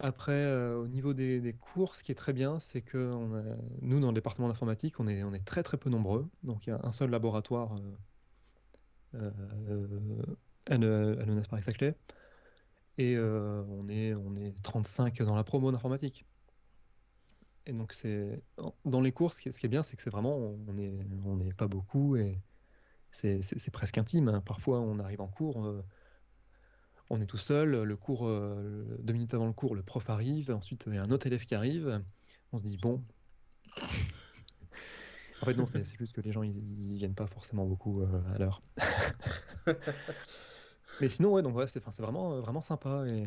Après, 0.00 0.52
au 0.74 0.88
niveau 0.88 1.14
des, 1.14 1.40
des, 1.40 1.52
cours, 1.52 1.94
ce 1.94 2.02
qui 2.02 2.10
est 2.10 2.16
très 2.16 2.32
bien, 2.32 2.58
c'est 2.58 2.82
que 2.82 2.98
on 2.98 3.36
a, 3.36 3.42
nous, 3.80 4.00
dans 4.00 4.08
le 4.08 4.14
département 4.14 4.48
d'informatique, 4.48 4.98
on 4.98 5.06
est, 5.06 5.22
on 5.22 5.32
est 5.32 5.44
très 5.44 5.62
très 5.62 5.76
peu 5.76 5.88
nombreux. 5.88 6.28
Donc 6.42 6.66
il 6.66 6.70
y 6.70 6.72
a 6.72 6.80
un 6.82 6.90
seul 6.90 7.10
laboratoire 7.10 7.76
à 10.70 10.76
l'ENS 10.76 11.46
Paris-Saclay. 11.48 11.94
Et 12.96 13.16
euh, 13.16 13.62
on, 13.68 13.88
est, 13.88 14.14
on 14.14 14.36
est 14.36 14.54
35 14.62 15.22
dans 15.22 15.34
la 15.34 15.44
promo 15.44 15.72
d'informatique. 15.72 16.24
Et 17.66 17.72
donc, 17.72 17.92
c'est 17.92 18.42
dans 18.84 19.00
les 19.00 19.12
cours, 19.12 19.32
ce 19.32 19.40
qui 19.40 19.48
est, 19.48 19.68
bien, 19.68 19.82
c'est 19.82 19.96
que 19.96 20.02
c'est 20.02 20.10
vraiment, 20.10 20.36
on 20.36 20.72
n'est 20.74 20.92
on 21.24 21.40
est 21.40 21.54
pas 21.54 21.66
beaucoup 21.66 22.16
et 22.16 22.38
c'est 23.10 23.70
presque 23.72 23.96
intime. 23.96 24.28
Hein. 24.28 24.42
Parfois, 24.42 24.80
on 24.80 24.98
arrive 24.98 25.22
en 25.22 25.28
cours, 25.28 25.64
euh, 25.64 25.82
on 27.08 27.20
est 27.22 27.26
tout 27.26 27.38
seul, 27.38 27.82
le 27.82 27.96
cours, 27.96 28.26
euh, 28.28 28.98
deux 29.02 29.14
minutes 29.14 29.32
avant 29.32 29.46
le 29.46 29.54
cours, 29.54 29.74
le 29.74 29.82
prof 29.82 30.08
arrive, 30.10 30.50
ensuite, 30.50 30.84
il 30.86 30.94
y 30.94 30.98
a 30.98 31.02
un 31.02 31.10
autre 31.10 31.26
élève 31.26 31.44
qui 31.46 31.54
arrive, 31.54 32.02
on 32.52 32.58
se 32.58 32.64
dit, 32.64 32.76
bon. 32.76 33.02
En 35.44 35.52
fait, 35.52 35.58
non, 35.58 35.66
c'est 35.66 35.96
juste 35.98 36.12
que 36.12 36.20
les 36.20 36.32
gens, 36.32 36.42
ils, 36.42 36.56
ils 36.56 36.96
viennent 36.96 37.14
pas 37.14 37.26
forcément 37.26 37.66
beaucoup 37.66 38.02
à 38.34 38.38
l'heure. 38.38 38.62
Mais 41.00 41.08
sinon, 41.08 41.32
ouais, 41.32 41.42
donc 41.42 41.56
ouais, 41.56 41.66
c'est 41.66 41.82
vraiment, 41.98 42.34
euh, 42.34 42.40
vraiment 42.40 42.60
sympa. 42.60 43.04
Et... 43.06 43.26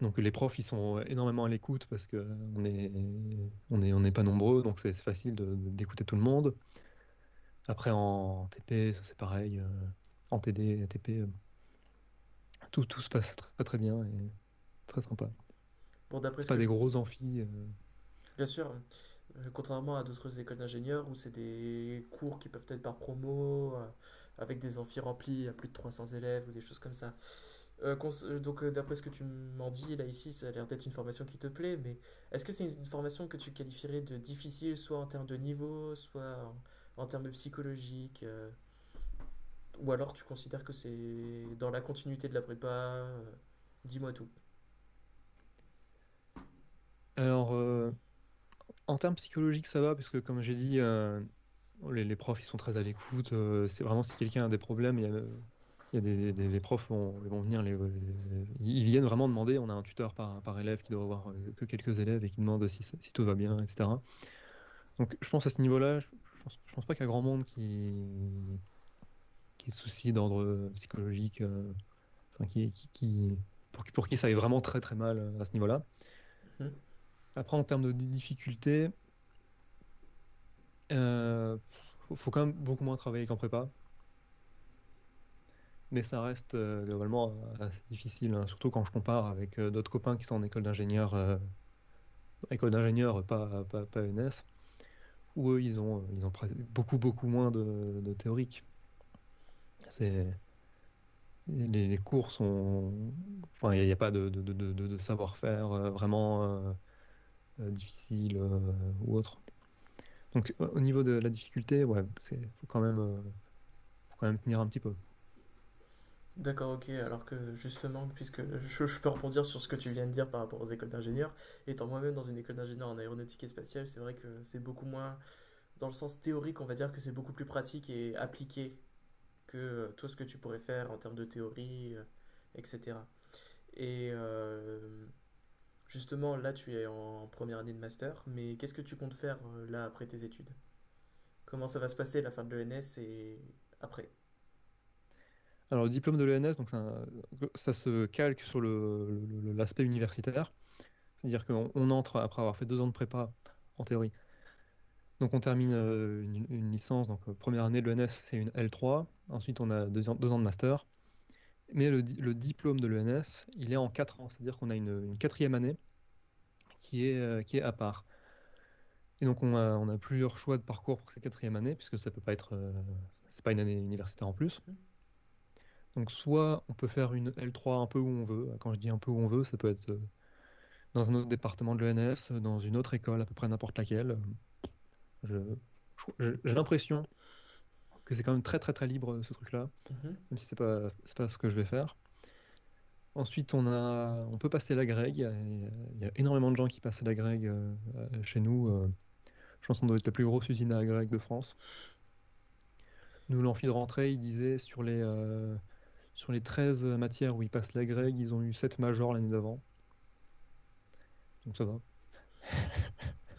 Donc 0.00 0.18
les 0.18 0.30
profs, 0.30 0.58
ils 0.58 0.62
sont 0.62 1.00
énormément 1.02 1.44
à 1.44 1.48
l'écoute 1.48 1.86
parce 1.86 2.06
que 2.06 2.26
on 2.56 2.64
est, 2.64 2.90
on 3.70 3.82
est, 3.82 3.92
on 3.92 4.00
n'est 4.00 4.12
pas 4.12 4.22
nombreux, 4.22 4.62
donc 4.62 4.80
c'est 4.80 4.92
facile 4.94 5.34
d'écouter 5.34 6.04
tout 6.04 6.16
le 6.16 6.22
monde. 6.22 6.54
Après 7.68 7.90
en 7.90 8.48
TP, 8.48 8.96
c'est 9.02 9.16
pareil. 9.16 9.58
Euh, 9.58 9.68
en 10.30 10.40
TD, 10.40 10.86
TP, 10.88 11.10
euh, 11.10 11.26
tout, 12.70 12.84
tout 12.84 13.00
se 13.00 13.08
passe 13.08 13.36
très 13.36 13.64
très 13.64 13.78
bien 13.78 14.02
et 14.04 14.32
très 14.86 15.02
sympa. 15.02 15.30
Bon, 16.10 16.20
d'après 16.20 16.44
pas 16.44 16.56
des 16.56 16.66
gros 16.66 16.96
amphis. 16.96 17.44
Bien 18.36 18.46
sûr. 18.46 18.74
Contrairement 19.54 19.96
à 19.96 20.04
d'autres 20.04 20.38
écoles 20.38 20.58
d'ingénieurs 20.58 21.08
où 21.08 21.14
c'est 21.14 21.30
des 21.30 22.06
cours 22.10 22.38
qui 22.38 22.48
peuvent 22.48 22.64
être 22.68 22.82
par 22.82 22.96
promo, 22.96 23.76
avec 24.38 24.58
des 24.58 24.78
amphis 24.78 25.00
remplis 25.00 25.48
à 25.48 25.52
plus 25.52 25.68
de 25.68 25.72
300 25.72 26.06
élèves 26.16 26.48
ou 26.48 26.52
des 26.52 26.60
choses 26.60 26.78
comme 26.78 26.92
ça. 26.92 27.14
Euh, 27.84 27.96
euh, 28.24 28.38
donc, 28.38 28.62
euh, 28.62 28.70
d'après 28.70 28.94
ce 28.94 29.02
que 29.02 29.10
tu 29.10 29.24
m'en 29.24 29.70
dis, 29.70 29.96
là, 29.96 30.04
ici, 30.04 30.32
ça 30.32 30.48
a 30.48 30.50
l'air 30.50 30.66
d'être 30.66 30.86
une 30.86 30.92
formation 30.92 31.24
qui 31.24 31.38
te 31.38 31.48
plaît, 31.48 31.76
mais 31.76 31.98
est-ce 32.30 32.44
que 32.44 32.52
c'est 32.52 32.64
une, 32.64 32.86
formation 32.86 33.26
que 33.26 33.36
tu 33.36 33.52
qualifierais 33.52 34.02
de 34.02 34.16
difficile, 34.16 34.76
soit 34.76 34.98
en 34.98 35.06
termes 35.06 35.26
de 35.26 35.36
niveau, 35.36 35.94
soit 35.94 36.54
en, 36.96 37.06
termes 37.06 37.30
psychologiques 37.32 38.24
Ou 39.80 39.92
alors 39.92 40.12
tu 40.12 40.22
considères 40.24 40.64
que 40.64 40.72
c'est 40.72 41.46
dans 41.58 41.70
la 41.70 41.80
continuité 41.80 42.28
de 42.28 42.34
la 42.34 42.42
prépa 42.42 43.06
Dis-moi 43.84 44.12
tout. 44.12 44.28
Alors, 47.16 47.52
en 48.86 48.96
termes 48.96 49.14
psychologiques, 49.14 49.66
ça 49.66 49.80
va, 49.80 49.94
parce 49.94 50.08
que 50.08 50.18
comme 50.18 50.40
j'ai 50.42 50.54
dit, 50.54 50.80
les, 51.90 52.16
profs, 52.16 52.40
ils 52.40 52.44
sont 52.44 52.56
très 52.58 52.76
à 52.76 52.82
l'écoute. 52.82 53.32
Euh, 53.32 53.68
c'est 53.68 53.84
vraiment 53.84 54.02
si 54.02 54.14
quelqu'un 54.16 54.44
a 54.44 54.48
des 54.48 54.58
problèmes, 54.58 54.98
il 54.98 55.04
y 55.92 55.96
a, 55.96 56.00
des, 56.00 56.32
les 56.32 56.60
profs 56.60 56.88
vont, 56.88 57.12
vont 57.20 57.40
venir, 57.40 57.62
ils 58.60 58.84
viennent 58.84 59.04
vraiment 59.04 59.28
demander. 59.28 59.58
On 59.58 59.68
a 59.68 59.72
un 59.72 59.82
tuteur 59.82 60.14
par, 60.14 60.58
élève 60.58 60.82
qui 60.82 60.92
doit 60.92 61.02
avoir 61.02 61.30
euh, 61.30 61.52
que 61.56 61.64
quelques 61.64 61.98
élèves 61.98 62.24
et 62.24 62.30
qui 62.30 62.40
demande 62.40 62.66
si, 62.68 62.84
tout 63.12 63.24
va 63.24 63.34
bien, 63.34 63.58
etc. 63.58 63.88
Donc 64.98 65.16
je 65.20 65.28
pense 65.30 65.46
à 65.46 65.50
ce 65.50 65.60
niveau-là, 65.60 66.00
je 66.00 66.06
je 66.66 66.74
pense 66.74 66.86
pas 66.86 66.94
qu'il 66.94 67.02
y 67.02 67.04
a 67.04 67.06
grand 67.06 67.22
monde 67.22 67.44
qui, 67.44 68.02
qui 69.58 69.68
ait 69.68 69.72
souci 69.72 70.12
d'ordre 70.12 70.70
psychologique, 70.74 71.40
euh, 71.40 71.72
pour, 73.92 74.08
qui- 74.08 74.16
ça 74.16 74.26
aille 74.26 74.34
vraiment 74.34 74.60
très 74.60 74.80
très 74.80 74.96
mal 74.96 75.18
euh, 75.18 75.40
à 75.40 75.44
ce 75.44 75.52
niveau-là. 75.52 75.84
Mhm. 76.58 76.70
Après, 77.36 77.56
en 77.56 77.64
termes 77.64 77.82
de 77.82 77.92
di- 77.92 78.06
difficulté, 78.08 78.90
euh, 80.92 81.56
faut, 82.14 82.30
quand 82.30 82.46
même 82.46 82.52
beaucoup 82.52 82.84
moins 82.84 82.96
travailler 82.96 83.26
qu'en 83.26 83.36
prépa. 83.36 83.68
Mais 85.90 86.02
ça 86.02 86.22
reste 86.22 86.54
euh, 86.54 86.84
globalement 86.84 87.32
euh, 87.60 87.66
assez 87.66 87.82
difficile, 87.90 88.34
hein, 88.34 88.46
surtout 88.46 88.70
quand 88.70 88.84
je 88.84 88.90
compare 88.90 89.26
avec 89.26 89.58
euh, 89.58 89.70
d'autres 89.70 89.90
copains 89.90 90.16
qui 90.16 90.24
sont 90.24 90.34
en 90.36 90.42
école 90.42 90.62
d'ingénieur, 90.62 91.14
école 92.50 92.70
d'ingénieur, 92.70 93.24
pas, 93.24 93.64
pas, 93.64 93.84
pas 93.86 94.02
ENS, 94.02 94.44
où 95.36 95.50
eux, 95.52 95.62
ils 95.62 95.80
ont, 95.80 96.04
ils 96.12 96.26
ont 96.26 96.32
beaucoup, 96.70 96.98
beaucoup 96.98 97.26
moins 97.26 97.50
de, 97.50 98.00
de 98.02 98.12
théorique. 98.14 98.64
C'est, 99.88 100.26
les, 101.48 101.98
cours 101.98 102.30
sont... 102.30 102.92
Enfin, 103.54 103.74
il 103.74 103.84
n'y 103.84 103.92
a, 103.92 103.96
pas 103.96 104.10
de, 104.10 104.98
savoir-faire 104.98 105.68
vraiment 105.68 106.74
difficile 107.70 108.38
euh, 108.38 108.72
ou 109.04 109.16
autre. 109.16 109.40
Donc, 110.34 110.54
au 110.58 110.64
au 110.66 110.80
niveau 110.80 111.02
de 111.02 111.12
la 111.12 111.28
difficulté, 111.28 111.84
ouais, 111.84 112.04
c'est, 112.20 112.40
faut 112.58 112.66
quand 112.66 112.80
même, 112.80 112.98
euh, 112.98 113.20
faut 114.10 114.16
quand 114.18 114.26
même 114.26 114.38
tenir 114.38 114.60
un 114.60 114.66
petit 114.66 114.80
peu. 114.80 114.94
D'accord, 116.36 116.72
ok. 116.72 116.88
Alors 116.88 117.26
que 117.26 117.54
justement, 117.56 118.08
puisque 118.14 118.40
je, 118.62 119.00
peux 119.00 119.10
rebondir 119.10 119.44
sur 119.44 119.60
ce 119.60 119.68
que 119.68 119.76
tu 119.76 119.90
viens 119.90 120.06
de 120.06 120.12
dire 120.12 120.30
par 120.30 120.40
rapport 120.40 120.60
aux 120.62 120.66
écoles 120.66 120.88
d'ingénieurs, 120.88 121.34
étant 121.66 121.86
moi-même 121.86 122.14
dans 122.14 122.24
une 122.24 122.38
école 122.38 122.56
d'ingénieur 122.56 122.88
en 122.88 122.96
aéronautique 122.96 123.44
et 123.44 123.48
spatiale, 123.48 123.86
c'est 123.86 124.00
vrai 124.00 124.14
que 124.14 124.42
c'est 124.42 124.58
beaucoup 124.58 124.86
moins, 124.86 125.18
dans 125.78 125.88
le 125.88 125.92
sens 125.92 126.20
théorique, 126.20 126.60
on 126.62 126.64
va 126.64 126.74
dire 126.74 126.90
que 126.90 127.00
c'est 127.00 127.12
beaucoup 127.12 127.34
plus 127.34 127.44
pratique 127.44 127.90
et 127.90 128.16
appliqué 128.16 128.78
que 129.46 129.58
euh, 129.58 129.88
tout 129.96 130.08
ce 130.08 130.16
que 130.16 130.24
tu 130.24 130.38
pourrais 130.38 130.58
faire 130.58 130.90
en 130.90 130.96
termes 130.96 131.14
de 131.14 131.24
théorie, 131.24 131.94
euh, 131.96 132.04
etc. 132.54 132.96
Et 133.74 134.10
euh, 134.12 135.06
justement, 135.92 136.36
là, 136.36 136.52
tu 136.52 136.74
es 136.74 136.86
en 136.86 137.26
première 137.28 137.58
année 137.58 137.72
de 137.72 137.78
master, 137.78 138.22
mais 138.26 138.56
qu'est-ce 138.56 138.74
que 138.74 138.82
tu 138.82 138.96
comptes 138.96 139.14
faire 139.14 139.38
euh, 139.54 139.70
là 139.70 139.84
après 139.84 140.06
tes 140.06 140.24
études? 140.24 140.48
Comment 141.44 141.66
ça 141.66 141.78
va 141.78 141.88
se 141.88 141.96
passer 141.96 142.22
la 142.22 142.30
fin 142.30 142.44
de 142.44 142.56
l'ENS 142.56 142.98
et 142.98 143.38
après? 143.80 144.10
Alors, 145.70 145.84
le 145.84 145.90
diplôme 145.90 146.16
de 146.16 146.24
l'ENS, 146.24 146.54
ça, 147.54 147.72
se 147.72 148.06
calque 148.06 148.40
sur 148.40 148.60
l'aspect 148.60 149.84
universitaire. 149.84 150.52
C'est-à-dire 151.20 151.46
qu'on 151.46 151.70
on 151.74 151.90
entre 151.90 152.20
après 152.20 152.42
avoir 152.42 152.56
fait 152.56 152.66
deux 152.66 152.80
ans 152.80 152.86
de 152.86 152.92
prépa, 152.92 153.32
en 153.78 153.84
théorie. 153.84 154.12
Donc, 155.20 155.34
on 155.34 155.40
termine 155.40 155.72
euh, 155.72 156.22
une, 156.50 156.70
licence. 156.70 157.08
Donc, 157.08 157.20
première 157.38 157.64
année 157.64 157.80
de 157.80 157.90
l'ENS, 157.90 158.08
c'est 158.08 158.38
une 158.38 158.50
L3. 158.50 159.06
Ensuite, 159.28 159.60
on 159.60 159.70
a 159.70 159.86
deux 159.86 160.08
ans 160.08 160.14
de 160.16 160.42
master. 160.42 160.86
Mais 161.72 161.90
le, 161.90 162.02
di- 162.02 162.20
le 162.20 162.34
diplôme 162.34 162.80
de 162.80 162.86
l'ENS, 162.86 163.46
il 163.56 163.72
est 163.72 163.76
en 163.76 163.88
quatre 163.88 164.20
ans. 164.20 164.28
C'est-à-dire 164.28 164.56
qu'on 164.58 164.70
a 164.70 164.76
une, 164.76 165.16
quatrième 165.18 165.54
année 165.54 165.76
qui 166.78 167.06
est, 167.06 167.18
euh, 167.18 167.42
qui 167.42 167.58
est 167.58 167.62
à 167.62 167.72
part. 167.72 168.04
Et 169.20 169.24
donc, 169.24 169.42
on 169.42 169.56
a, 169.56 169.98
plusieurs 169.98 170.36
choix 170.36 170.58
de 170.58 170.62
parcours 170.62 170.98
pour 170.98 171.10
cette 171.10 171.22
quatrième 171.22 171.56
année, 171.56 171.76
puisque 171.76 171.98
ça 171.98 172.10
peut 172.10 172.20
pas 172.20 172.32
être, 172.32 172.54
euh, 172.54 172.72
c'est 173.28 173.44
pas 173.44 173.52
une 173.52 173.60
année 173.60 173.74
universitaire 173.74 174.26
en 174.26 174.32
plus. 174.32 174.60
Donc, 175.96 176.10
soit 176.10 176.64
on 176.68 176.74
peut 176.74 176.88
faire 176.88 177.14
une 177.14 177.30
L3 177.30 177.82
un 177.82 177.86
peu 177.86 178.00
où 178.00 178.08
on 178.08 178.24
veut. 178.24 178.50
Quand 178.58 178.74
je 178.74 178.78
dis 178.78 178.90
un 178.90 178.98
peu 178.98 179.10
où 179.10 179.18
on 179.18 179.28
veut, 179.28 179.44
ça 179.44 179.56
peut 179.56 179.70
être 179.70 179.90
euh, 179.90 180.00
dans 180.94 181.10
un 181.10 181.14
autre 181.14 181.28
département 181.28 181.74
de 181.74 181.84
l'ENS, 181.84 182.32
dans 182.40 182.60
une 182.60 182.76
autre 182.76 182.94
école, 182.94 183.22
à 183.22 183.26
peu 183.26 183.34
près 183.34 183.48
n'importe 183.48 183.78
laquelle. 183.78 184.18
J'ai 186.18 186.36
l'impression 186.44 187.06
que 188.04 188.14
c'est 188.14 188.22
quand 188.22 188.32
même 188.32 188.42
très 188.42 188.58
très 188.58 188.72
très 188.72 188.86
libre 188.86 189.20
ce 189.22 189.32
truc-là, 189.32 189.70
Mhm. 189.90 190.16
même 190.30 190.38
si 190.38 190.46
c'est 190.46 190.56
pas, 190.56 190.90
c'est 191.04 191.16
pas 191.16 191.28
ce 191.28 191.38
que 191.38 191.48
je 191.48 191.54
vais 191.56 191.64
faire. 191.64 191.96
Ensuite, 193.14 193.52
on 193.54 193.66
a, 193.66 194.26
on 194.32 194.38
peut 194.38 194.48
passer 194.48 194.74
la 194.74 194.86
grègue. 194.86 195.18
Il 195.18 195.20
y 195.20 195.24
a, 195.24 195.32
il 195.94 196.00
y 196.00 196.04
a 196.06 196.10
énormément 196.16 196.50
de 196.50 196.56
gens 196.56 196.66
qui 196.66 196.80
passent 196.80 197.02
la 197.02 197.14
grègue 197.14 197.46
euh, 197.46 197.74
euh, 197.96 198.22
chez 198.22 198.40
nous. 198.40 198.68
euh, 198.68 198.88
je 199.60 199.66
pense 199.66 199.80
qu'on 199.80 199.86
doit 199.86 199.96
être 199.98 200.06
la 200.06 200.12
plus 200.12 200.24
grosse 200.24 200.48
usine 200.48 200.72
à 200.72 200.84
grègue 200.84 201.10
de 201.10 201.18
France. 201.18 201.54
Nous, 203.28 203.40
l'amphi 203.42 203.66
de 203.66 203.70
rentrée, 203.70 204.12
il 204.12 204.18
disait 204.18 204.58
sur 204.58 204.82
les, 204.82 205.00
euh, 205.02 205.56
sur 206.14 206.32
les 206.32 206.40
13 206.40 206.84
matières 206.84 207.36
où 207.36 207.42
ils 207.42 207.50
passent 207.50 207.74
la 207.74 207.84
grègue, 207.84 208.18
ils 208.18 208.34
ont 208.34 208.42
eu 208.42 208.52
7 208.54 208.78
majors 208.78 209.12
l'année 209.14 209.28
d'avant. 209.30 209.60
Donc 211.46 211.56
ça 211.56 211.64
va. 211.64 211.80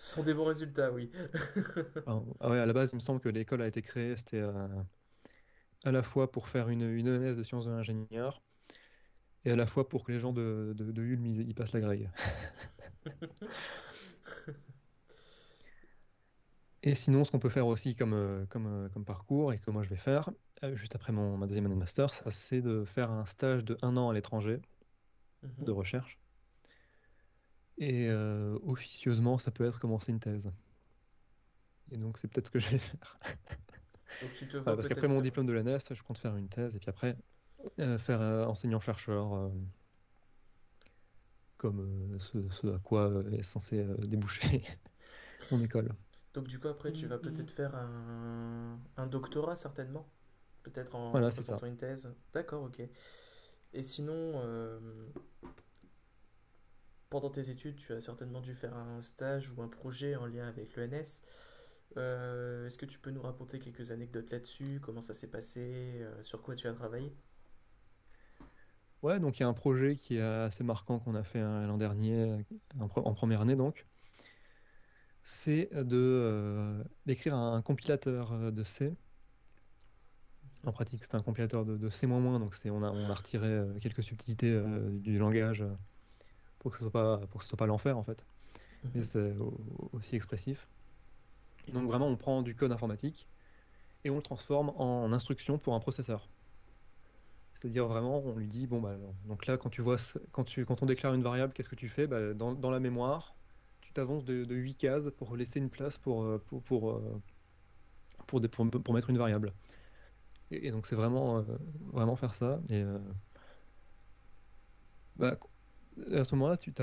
Ce 0.03 0.15
sont 0.15 0.23
des 0.23 0.33
bons 0.33 0.43
résultats, 0.43 0.91
oui. 0.91 1.09
Ah, 2.05 2.17
ouais, 2.49 2.59
à 2.59 2.65
la 2.65 2.73
base, 2.73 2.91
il 2.91 2.95
me 2.95 3.01
semble 3.01 3.19
que 3.21 3.29
l'école 3.29 3.61
a 3.61 3.67
été 3.67 3.81
créée, 3.81 4.15
c'était 4.17 4.41
euh, 4.41 4.83
à 5.85 5.91
la 5.91 6.03
fois 6.03 6.29
pour 6.29 6.49
faire 6.49 6.67
une, 6.69 6.81
une 6.81 7.07
ENS 7.07 7.37
de 7.37 7.43
sciences 7.43 7.65
de 7.65 7.71
l'ingénieur 7.71 8.41
et 9.45 9.51
à 9.51 9.55
la 9.55 9.65
fois 9.67 9.87
pour 9.89 10.03
que 10.03 10.11
les 10.11 10.19
gens 10.19 10.33
de, 10.33 10.73
de, 10.75 10.91
de 10.91 11.01
Ulm, 11.01 11.25
ils, 11.25 11.55
passent 11.55 11.73
la 11.73 11.79
grille. 11.81 12.09
Et 16.83 16.95
sinon, 16.95 17.23
ce 17.23 17.31
qu'on 17.31 17.39
peut 17.39 17.49
faire 17.49 17.67
aussi 17.67 17.95
comme, 17.95 18.13
euh, 18.13 18.45
comme, 18.47 18.67
euh, 18.67 18.89
comme 18.89 19.05
parcours 19.05 19.53
et 19.53 19.59
que 19.59 19.71
moi 19.71 19.83
je 19.83 19.89
vais 19.89 19.95
faire, 19.97 20.29
juste 20.73 20.95
après 20.95 21.11
mon, 21.13 21.37
ma 21.37 21.47
deuxième 21.47 21.65
année 21.65 21.75
de 21.75 21.79
master, 21.79 22.09
c'est 22.31 22.61
de 22.61 22.83
faire 22.85 23.11
un 23.11 23.25
stage 23.25 23.63
de 23.63 23.77
un 23.81 23.95
an 23.97 24.09
à 24.09 24.13
l'étranger 24.13 24.59
de 25.59 25.71
Mhm. 25.71 25.77
recherche. 25.77 26.19
Et 27.83 28.07
euh, 28.09 28.57
officieusement, 28.63 29.37
ça 29.37 29.51
peut 29.51 29.65
être 29.65 29.79
commencer 29.79 30.11
une 30.11 30.19
thèse. 30.19 30.51
Et 31.91 31.97
donc, 31.97 32.17
c'est 32.17 32.27
peut-être 32.27 32.47
ce 32.47 32.51
que 32.51 32.59
je 32.59 32.69
vais 32.69 32.79
faire. 32.79 33.19
Donc 34.21 34.33
tu 34.33 34.47
te 34.47 34.57
parce 34.57 34.87
qu'après 34.87 35.07
mon 35.07 35.15
faire... 35.15 35.21
diplôme 35.21 35.45
de 35.45 35.53
l'ENS, 35.53 35.79
je 35.91 36.01
compte 36.03 36.17
faire 36.17 36.35
une 36.37 36.49
thèse 36.49 36.75
et 36.75 36.79
puis 36.79 36.89
après 36.89 37.17
euh, 37.79 37.97
faire 37.97 38.21
euh, 38.21 38.45
enseignant-chercheur, 38.45 39.33
euh, 39.35 39.49
comme 41.57 41.79
euh, 42.13 42.19
ce, 42.19 42.49
ce 42.49 42.67
à 42.67 42.79
quoi 42.79 43.09
euh, 43.09 43.31
est 43.31 43.43
censé 43.43 43.79
euh, 43.79 43.95
déboucher 44.05 44.63
mon 45.51 45.59
école. 45.61 45.95
Donc 46.33 46.47
du 46.47 46.59
coup 46.59 46.67
après 46.67 46.91
tu 46.91 47.07
vas 47.07 47.17
peut-être 47.19 47.51
faire 47.51 47.75
un, 47.75 48.79
un 48.97 49.07
doctorat 49.07 49.55
certainement, 49.55 50.11
peut-être 50.63 50.95
en 50.95 51.11
Voilà, 51.11 51.29
présentant 51.29 51.67
une 51.67 51.77
thèse. 51.77 52.13
D'accord, 52.33 52.63
ok. 52.63 52.81
Et 53.73 53.83
sinon, 53.83 54.13
euh, 54.43 54.79
pendant 57.13 57.29
tes 57.29 57.51
études, 57.51 57.75
tu 57.75 57.93
as 57.93 58.01
certainement 58.01 58.41
dû 58.41 58.55
faire 58.55 58.75
un 58.75 58.99
stage 58.99 59.51
ou 59.51 59.61
un 59.61 59.67
projet 59.67 60.15
en 60.15 60.25
lien 60.25 60.47
avec 60.47 60.75
l'ENS. 60.75 61.21
Euh, 61.95 62.65
est-ce 62.65 62.75
que 62.79 62.87
tu 62.87 62.97
peux 62.97 63.11
nous 63.11 63.21
raconter 63.21 63.59
quelques 63.59 63.91
anecdotes 63.91 64.31
là-dessus? 64.31 64.79
Comment 64.81 64.99
ça 64.99 65.13
s'est 65.13 65.29
passé? 65.29 65.99
euh, 66.01 66.23
sur 66.23 66.41
quoi 66.41 66.55
tu 66.55 66.67
as 66.67 66.73
travaillé? 66.73 67.13
Ouais, 69.03 69.19
donc 69.19 69.37
il 69.37 69.41
y 69.41 69.43
a 69.43 69.47
un 69.47 69.53
projet 69.53 69.95
qui 69.95 70.15
est 70.15 70.21
assez 70.21 70.63
marquant 70.63 70.97
qu'on 70.97 71.13
a 71.13 71.21
fait 71.21 71.39
euh, 71.39 71.67
l'an 71.67 71.77
dernier, 71.77 72.43
en, 72.79 72.87
pre- 72.87 73.05
en 73.05 73.13
première 73.13 73.41
année 73.41 73.55
donc, 73.55 73.85
c'est 75.21 75.69
d'écrire 77.05 77.35
un, 77.35 77.61
compilateur 77.61 78.51
de 78.51 78.63
C. 78.63 78.91
En 80.65 80.71
pratique, 80.71 81.03
c'est 81.03 81.13
un 81.13 81.21
compilateur 81.21 81.63
de, 81.63 81.89
C++, 81.91 82.07
donc 82.07 82.55
on 82.65 82.83
a, 82.83 82.89
on 82.89 83.09
a 83.09 83.13
retiré 83.13 83.61
quelques 83.81 84.01
subtilités 84.01 84.59
du 84.93 85.19
langage 85.19 85.63
pour 86.63 86.71
que 86.73 86.79
ce 86.79 86.85
soit 86.85 86.91
pas, 86.91 87.27
pour 87.27 87.41
que 87.41 87.45
ce 87.45 87.49
soit 87.49 87.57
pas 87.59 87.67
l'enfer 87.67 87.97
en 87.97 88.03
fait, 88.05 88.27
mais 88.93 89.01
Mhm. 89.01 89.03
c'est 89.03 89.33
au- 89.37 89.89
aussi 89.93 90.15
expressif. 90.17 90.69
Donc 91.67 91.87
vraiment, 91.87 92.07
on 92.07 92.15
prend 92.17 92.41
du 92.41 92.55
code 92.55 92.71
informatique 92.71 93.27
et 94.05 94.09
on 94.11 94.17
le 94.17 94.23
transforme 94.23 94.69
en 94.77 95.11
instruction 95.13 95.59
pour 95.59 95.75
un 95.75 95.81
processeur. 95.81 96.29
C'est-à-dire 97.53 97.87
vraiment, 97.87 98.19
on 98.19 98.35
lui 98.35 98.47
dit, 98.47 98.67
bon 98.67 98.81
bah, 98.81 98.97
donc 99.25 99.45
là, 99.45 99.57
quand 99.57 99.69
tu 99.69 99.81
vois, 99.81 99.97
quand 100.31 100.43
tu, 100.43 100.65
quand 100.65 100.83
on 100.83 100.85
déclare 100.85 101.13
une 101.13 101.23
variable, 101.23 101.53
qu'est-ce 101.53 101.69
que 101.69 101.75
tu 101.75 101.89
fais? 101.89 102.07
Bah, 102.07 102.33
dans, 102.33 102.53
dans 102.53 102.71
la 102.71 102.79
mémoire, 102.79 103.37
tu 103.81 103.93
t'avances 103.93 104.25
de, 104.25 104.43
de 104.45 104.55
8 104.55 104.75
cases 104.75 105.09
pour 105.11 105.35
laisser 105.37 105.59
une 105.59 105.69
place 105.69 105.97
pour, 105.97 106.23
euh, 106.23 106.39
pour, 106.39 106.63
pour, 106.63 106.91
euh, 106.91 107.21
pour, 108.27 108.41
pour, 108.49 108.69
pour 108.83 108.93
mettre 108.93 109.09
une 109.09 109.17
variable. 109.17 109.53
Et, 110.51 110.67
et 110.67 110.71
donc 110.71 110.85
c'est 110.87 110.95
vraiment, 110.95 111.39
euh, 111.39 111.43
vraiment 111.93 112.15
faire 112.15 112.35
ça. 112.35 112.61
Et 112.69 112.83
euh, 112.83 112.99
bah, 115.15 115.37
à 116.11 116.23
ce 116.23 116.35
moment-là, 116.35 116.57
tu, 116.57 116.73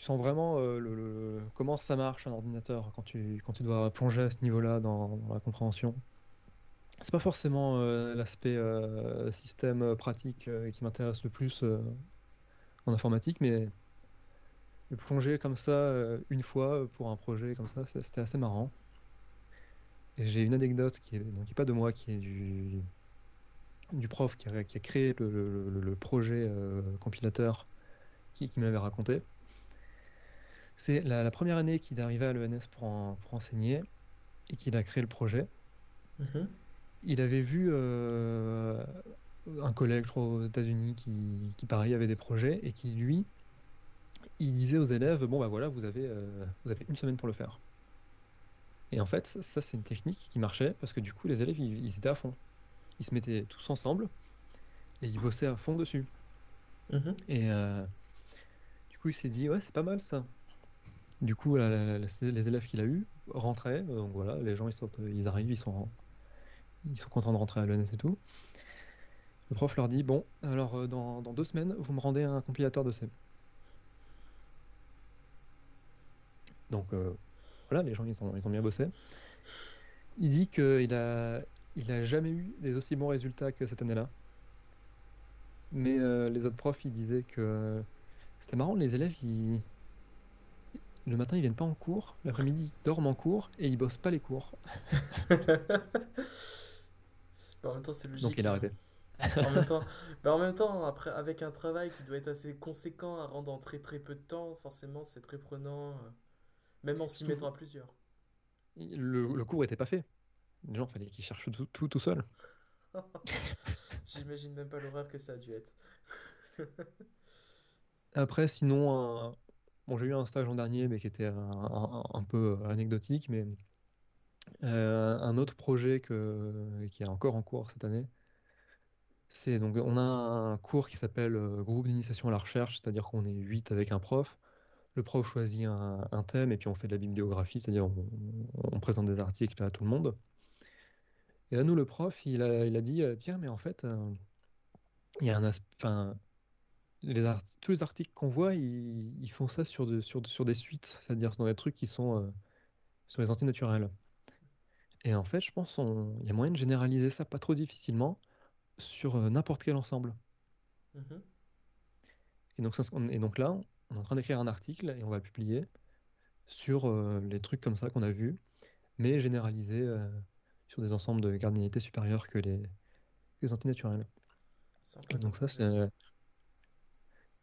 sens 0.00 0.18
vraiment 0.18 0.56
euh, 0.58 1.40
comment 1.54 1.76
ça 1.76 1.96
marche 1.96 2.26
un 2.26 2.32
ordinateur 2.32 2.92
quand 2.94 3.02
tu, 3.02 3.42
dois 3.60 3.90
plonger 3.90 4.22
à 4.22 4.30
ce 4.30 4.38
niveau-là 4.42 4.80
dans, 4.80 5.18
la 5.32 5.40
compréhension. 5.40 5.94
C'est 7.00 7.10
pas 7.10 7.18
forcément 7.18 7.80
euh, 7.80 8.14
l'aspect 8.14 8.56
euh, 8.56 9.30
système 9.32 9.96
pratique 9.96 10.48
qui 10.72 10.84
m'intéresse 10.84 11.24
le 11.24 11.30
plus 11.30 11.64
en 12.86 12.92
informatique, 12.92 13.40
mais, 13.40 13.68
plonger 14.98 15.38
comme 15.38 15.56
ça 15.56 15.92
une 16.30 16.44
fois 16.44 16.86
pour 16.92 17.10
un 17.10 17.16
projet 17.16 17.56
comme 17.56 17.66
ça, 17.66 17.84
c'était 17.84 18.20
assez 18.20 18.38
marrant. 18.38 18.70
Et 20.18 20.28
j'ai 20.28 20.42
une 20.42 20.54
anecdote 20.54 21.00
qui 21.00 21.16
est, 21.16 21.54
pas 21.56 21.64
de 21.64 21.72
moi, 21.72 21.92
qui 21.92 22.12
est 22.12 22.18
du, 22.18 24.08
prof 24.08 24.36
qui 24.36 24.48
a, 24.48 24.62
créé 24.62 25.16
le, 25.18 25.96
projet 25.98 26.48
compilateur 27.00 27.66
qui, 28.34 28.48
qui 28.48 28.60
me 28.60 28.64
l'avait 28.64 28.78
raconté. 28.78 29.22
C'est 30.76 31.00
la, 31.02 31.30
première 31.30 31.56
année 31.56 31.78
qu'il 31.78 31.98
est 31.98 32.02
arrivé 32.02 32.26
à 32.26 32.32
l'ENS 32.32 32.66
pour, 32.70 33.16
pour 33.16 33.34
enseigner 33.34 33.82
et 34.50 34.56
qu'il 34.56 34.76
a 34.76 34.82
créé 34.82 35.00
le 35.00 35.08
projet. 35.08 35.46
Mhm. 36.18 36.48
Il 37.04 37.20
avait 37.20 37.42
vu 37.42 37.68
euh, 37.70 38.82
un 39.62 39.72
collègue, 39.72 40.04
je 40.04 40.10
crois, 40.10 40.24
aux 40.24 40.42
États-Unis 40.42 40.94
qui, 40.96 41.52
qui, 41.56 41.66
pareil, 41.66 41.94
avait 41.94 42.06
des 42.06 42.16
projets 42.16 42.60
et 42.62 42.72
qui, 42.72 42.94
lui, 42.94 43.24
il 44.38 44.52
disait 44.52 44.78
aux 44.78 44.84
élèves 44.84 45.24
Bon, 45.24 45.38
bah 45.38 45.48
voilà, 45.48 45.68
vous 45.68 45.84
avez, 45.84 46.06
euh, 46.06 46.44
vous 46.64 46.70
avez 46.70 46.84
une 46.88 46.96
semaine 46.96 47.16
pour 47.16 47.28
le 47.28 47.34
faire. 47.34 47.60
Et 48.92 49.00
en 49.00 49.06
fait, 49.06 49.26
ça, 49.26 49.60
c'est 49.60 49.76
une 49.76 49.82
technique 49.82 50.28
qui 50.30 50.38
marchait 50.38 50.74
parce 50.80 50.92
que 50.92 51.00
du 51.00 51.12
coup, 51.12 51.28
les 51.28 51.42
élèves, 51.42 51.58
ils, 51.58 51.96
étaient 51.96 52.08
à 52.08 52.14
fond. 52.14 52.34
Ils 53.00 53.06
se 53.06 53.12
mettaient 53.12 53.44
tous 53.48 53.70
ensemble 53.70 54.08
et 55.02 55.08
ils 55.08 55.18
bossaient 55.18 55.46
à 55.46 55.56
fond 55.56 55.76
dessus. 55.76 56.06
Mhm. 56.92 57.16
Et 57.28 57.50
euh, 57.50 57.84
il 59.08 59.14
s'est 59.14 59.28
dit 59.28 59.48
Ouais, 59.48 59.60
c'est 59.60 59.72
pas 59.72 59.82
mal 59.82 60.00
ça. 60.00 60.24
Du 61.22 61.34
coup, 61.34 61.56
les 61.56 62.48
élèves 62.48 62.66
qu'il 62.66 62.80
a 62.80 62.84
eu 62.84 63.06
rentraient. 63.28 63.82
Donc 63.82 64.12
voilà, 64.12 64.36
les 64.38 64.56
gens, 64.56 64.68
ils, 64.68 65.08
ils 65.16 65.28
arrivent, 65.28 65.50
ils 65.50 65.56
sont, 65.56 65.88
ils 66.84 66.98
sont 66.98 67.08
contents 67.08 67.32
de 67.32 67.38
rentrer 67.38 67.60
à 67.60 67.66
l'ENS 67.66 67.84
et 67.92 67.96
tout. 67.96 68.18
Le 69.50 69.56
prof 69.56 69.76
leur 69.76 69.88
dit 69.88 70.02
Bon, 70.02 70.24
alors 70.42 70.74
euh, 70.76 70.86
dans, 70.86 71.20
deux 71.22 71.44
semaines, 71.44 71.74
vous 71.78 71.92
me 71.92 72.00
rendez 72.00 72.22
un 72.22 72.40
compilateur 72.40 72.84
de 72.84 72.90
C. 72.90 73.08
Donc 76.70 76.86
euh, 76.92 77.12
voilà, 77.70 77.84
les 77.84 77.94
gens 77.94 78.04
ils 78.04 78.22
ont, 78.22 78.34
ils 78.36 78.46
ont 78.46 78.50
bien 78.50 78.62
bossé. 78.62 78.86
Il 80.18 80.30
dit 80.30 80.48
qu'il 80.48 80.94
a, 80.94 81.42
il 81.76 81.90
a 81.90 82.04
jamais 82.04 82.30
eu 82.30 82.54
des 82.60 82.74
aussi 82.74 82.96
bons 82.96 83.08
résultats 83.08 83.52
que 83.52 83.66
cette 83.66 83.82
année-là. 83.82 84.08
Mais 85.72 85.98
euh, 85.98 86.30
les 86.30 86.46
autres 86.46 86.56
profs 86.56 86.84
ils 86.84 86.92
disaient 86.92 87.24
que 87.24 87.82
c'était 88.44 88.56
marrant, 88.56 88.74
les 88.74 88.94
élèves 88.94 89.14
ils, 89.22 89.62
le 91.06 91.16
matin 91.16 91.38
ils 91.38 91.40
viennent 91.40 91.54
pas 91.54 91.64
en 91.64 91.72
cours, 91.72 92.18
l'après-midi 92.26 92.70
ils 92.74 92.84
dorment 92.84 93.06
en 93.06 93.14
cours 93.14 93.50
et 93.58 93.68
ils 93.68 93.78
bossent 93.78 93.96
pas 93.96 94.10
les 94.10 94.20
cours. 94.20 94.52
en 95.30 95.36
même 97.72 97.80
temps 97.82 97.94
c'est 97.94 98.08
logique. 98.08 98.22
Donc 98.22 98.34
il 98.36 98.46
a 98.46 98.50
arrêté. 98.50 98.70
en 99.38 99.50
même 99.50 99.64
temps, 99.64 99.82
bah, 100.22 100.34
en 100.34 100.38
même 100.38 100.54
temps 100.54 100.84
après, 100.84 101.08
avec 101.08 101.40
un 101.40 101.50
travail 101.50 101.90
qui 101.90 102.02
doit 102.02 102.18
être 102.18 102.28
assez 102.28 102.54
conséquent 102.54 103.16
à 103.16 103.24
rendre 103.24 103.50
en 103.50 103.58
très 103.58 103.78
très 103.78 103.98
peu 103.98 104.14
de 104.14 104.20
temps, 104.20 104.56
forcément 104.56 105.04
c'est 105.04 105.22
très 105.22 105.38
prenant. 105.38 105.92
Euh. 105.92 106.10
Même 106.82 107.00
en 107.00 107.08
s'y 107.08 107.24
mettant 107.24 107.46
à 107.46 107.52
plusieurs. 107.52 107.94
Le, 108.76 109.42
cours 109.46 109.64
était 109.64 109.74
pas 109.74 109.86
fait. 109.86 110.04
Les 110.68 110.74
gens, 110.74 110.86
fallait 110.86 111.06
qu'ils 111.06 111.24
cherchent 111.24 111.48
tout, 111.50 111.88
tout, 111.88 111.98
seul. 111.98 112.22
J'imagine 114.06 114.52
même 114.52 114.68
pas 114.68 114.80
l'horreur 114.80 115.08
que 115.08 115.16
ça 115.16 115.32
a 115.32 115.36
dû 115.36 115.52
être. 115.52 115.72
Après, 118.14 118.48
sinon, 118.48 119.34
bon, 119.88 119.98
j'ai 119.98 120.06
eu 120.06 120.14
un 120.14 120.26
stage 120.26 120.48
en 120.48 120.54
dernier, 120.54 120.88
mais 120.88 120.98
qui 120.98 121.06
était 121.06 121.26
un, 121.26 122.24
peu 122.28 122.58
anecdotique, 122.66 123.28
mais 123.28 123.46
euh, 124.62 125.18
un 125.18 125.36
autre 125.38 125.54
projet 125.54 126.00
que, 126.00 126.86
qui 126.90 127.02
est 127.02 127.06
encore 127.06 127.34
en 127.34 127.42
cours 127.42 127.70
cette 127.70 127.84
année, 127.84 128.06
c'est 129.30 129.58
donc 129.58 129.76
on 129.76 129.96
a 129.96 130.00
un 130.00 130.56
cours 130.58 130.88
qui 130.88 130.96
s'appelle 130.96 131.34
euh, 131.36 131.62
groupe 131.62 131.88
d'initiation 131.88 132.28
à 132.28 132.30
la 132.30 132.38
recherche, 132.38 132.80
c'est-à-dire 132.80 133.04
qu'on 133.04 133.24
est 133.24 133.32
8 133.32 133.72
avec 133.72 133.90
un 133.90 133.98
prof 133.98 134.36
le 134.94 135.02
prof 135.02 135.26
choisit 135.26 135.66
un, 135.66 136.22
thème 136.26 136.52
et 136.52 136.56
puis 136.56 136.68
on 136.68 136.74
fait 136.74 136.86
de 136.86 136.92
la 136.92 136.98
bibliographie, 136.98 137.60
c'est-à-dire 137.60 137.88
on, 138.72 138.80
présente 138.80 139.06
des 139.06 139.20
articles 139.20 139.60
à 139.62 139.70
tout 139.70 139.84
le 139.84 139.90
monde. 139.90 140.16
Et 141.50 141.56
là, 141.56 141.64
nous, 141.64 141.74
le 141.74 141.84
prof, 141.84 142.24
il 142.26 142.42
a, 142.42 142.64
il 142.64 142.76
a 142.76 142.80
dit 142.80 143.02
euh, 143.02 143.14
tiens, 143.16 143.38
mais 143.38 143.48
en 143.48 143.58
fait, 143.58 143.84
euh, 143.84 144.12
il 145.20 145.26
y 145.26 145.30
a 145.30 145.36
un 145.36 145.50
enfin, 145.78 146.16
les 147.06 147.34
tous 147.60 147.72
les 147.72 147.82
articles 147.82 148.10
qu'on 148.14 148.28
voit, 148.28 148.54
ils, 148.54 149.30
font 149.30 149.48
ça 149.48 149.64
sur, 149.64 149.86
de, 149.86 150.00
sur, 150.00 150.24
sur 150.26 150.44
des 150.44 150.54
suites, 150.54 150.98
c'est-à-dire 151.00 151.36
dans 151.36 151.46
des 151.46 151.54
trucs 151.54 151.76
qui 151.76 151.86
sont 151.86 152.18
euh, 152.18 152.30
sur 153.06 153.22
les 153.22 153.30
antinaturels. 153.30 153.90
Et 155.04 155.14
en 155.14 155.24
fait, 155.24 155.40
je 155.40 155.52
pense 155.52 155.74
qu'il 155.74 156.26
y 156.26 156.30
a 156.30 156.32
moyen 156.32 156.52
de 156.52 156.56
généraliser 156.56 157.10
ça 157.10 157.24
pas 157.24 157.38
trop 157.38 157.54
difficilement 157.54 158.18
sur 158.78 159.16
n'importe 159.30 159.62
quel 159.62 159.76
ensemble. 159.76 160.14
Mm-hmm. 160.96 161.20
Et, 162.58 162.62
donc, 162.62 162.76
et 163.10 163.18
donc 163.18 163.38
là, 163.38 163.56
on 163.90 163.96
est 163.96 163.98
en 163.98 164.02
train 164.02 164.16
d'écrire 164.16 164.38
un 164.40 164.46
article 164.46 164.94
et 164.98 165.04
on 165.04 165.10
va 165.10 165.20
publier 165.20 165.66
sur 166.46 166.88
euh, 166.88 167.20
les 167.20 167.40
trucs 167.40 167.60
comme 167.60 167.76
ça 167.76 167.90
qu'on 167.90 168.02
a 168.02 168.10
vus, 168.10 168.38
mais 168.98 169.20
généralisés 169.20 169.82
euh, 169.82 170.08
sur 170.68 170.82
des 170.82 170.92
ensembles 170.92 171.20
de 171.20 171.36
cardinalités 171.36 171.80
supérieures 171.80 172.28
que 172.28 172.38
les, 172.38 172.62
les 173.42 173.52
antinaturels. 173.52 174.06
Et 175.10 175.18
donc 175.18 175.36
ça, 175.36 175.48
c'est... 175.48 175.88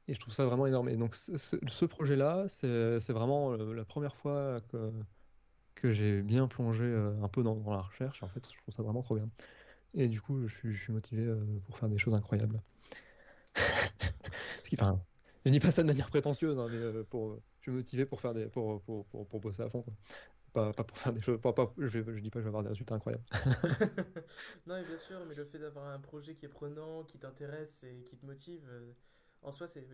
Et 0.08 0.14
je 0.14 0.20
trouve 0.20 0.34
ça 0.34 0.46
vraiment 0.46 0.68
énorme. 0.68 0.90
Et 0.90 0.96
donc 0.98 1.16
ce 1.16 1.86
projet-là, 1.86 2.46
c'est 2.50 3.14
vraiment 3.14 3.54
euh, 3.54 3.74
la 3.74 3.86
première 3.86 4.16
fois 4.16 4.60
que, 4.72 4.92
que 5.76 5.92
j'ai 5.94 6.22
bien 6.22 6.48
plongé 6.48 6.86
un 7.22 7.28
peu 7.28 7.44
dans, 7.44 7.56
la 7.68 7.82
recherche. 7.82 8.24
En 8.24 8.28
fait, 8.28 8.44
je 8.52 8.62
trouve 8.62 8.74
ça 8.74 8.84
vraiment 8.84 9.04
trop 9.04 9.16
bien. 9.16 9.30
Et 9.94 10.08
du 10.08 10.22
coup, 10.22 10.48
je 10.48 10.54
suis, 10.54 10.74
je 10.74 10.82
suis 10.82 10.94
motivé 10.94 11.32
pour 11.66 11.78
faire 11.78 11.90
des 11.90 11.98
choses 11.98 12.14
incroyables. 12.14 12.62
Ce 14.64 14.70
qui, 14.70 14.76
enfin, 14.80 15.02
je 15.46 15.52
dis 15.52 15.60
pas 15.60 15.72
ça 15.72 15.82
de 15.82 15.88
manière 15.88 16.10
prétentieuse, 16.10 16.58
hein, 16.60 16.68
mais 16.70 16.78
euh, 16.78 17.04
pour, 17.04 17.40
je 17.60 17.64
suis 17.64 17.72
motivé 17.72 18.06
pour 18.06 18.22
faire 18.22 18.34
des, 18.34 18.46
pour, 18.46 18.82
pour, 18.84 19.06
pour, 19.06 19.28
pour 19.28 19.40
bosser 19.40 19.64
à 19.64 19.70
fond. 19.70 19.84
Pas, 20.54 20.74
pas, 20.74 20.84
pour 20.84 20.98
faire 20.98 21.14
des 21.14 21.22
choses. 21.22 21.40
Pas, 21.42 21.54
pas, 21.54 21.74
je, 21.78 21.88
je 21.88 22.20
dis 22.20 22.30
pas 22.30 22.40
que 22.40 22.42
je 22.42 22.44
vais 22.44 22.48
avoir 22.50 22.64
des 22.64 22.70
résultats 22.70 22.96
incroyables. 22.96 23.24
non, 24.68 24.76
mais 24.76 24.84
bien 24.84 24.98
sûr, 24.98 25.18
mais 25.28 25.34
le 25.34 25.46
fait 25.46 25.60
d'avoir 25.60 25.88
un 25.88 26.00
projet 26.00 26.36
qui 26.36 26.46
est 26.46 26.50
prenant, 26.50 27.04
qui 27.04 27.18
t'intéresse 27.18 27.84
et 27.84 28.04
qui 28.04 28.18
te 28.18 28.26
motive, 28.26 28.62
euh, 28.70 28.92
en 29.42 29.52
soi, 29.52 29.68
c'est 29.68 29.88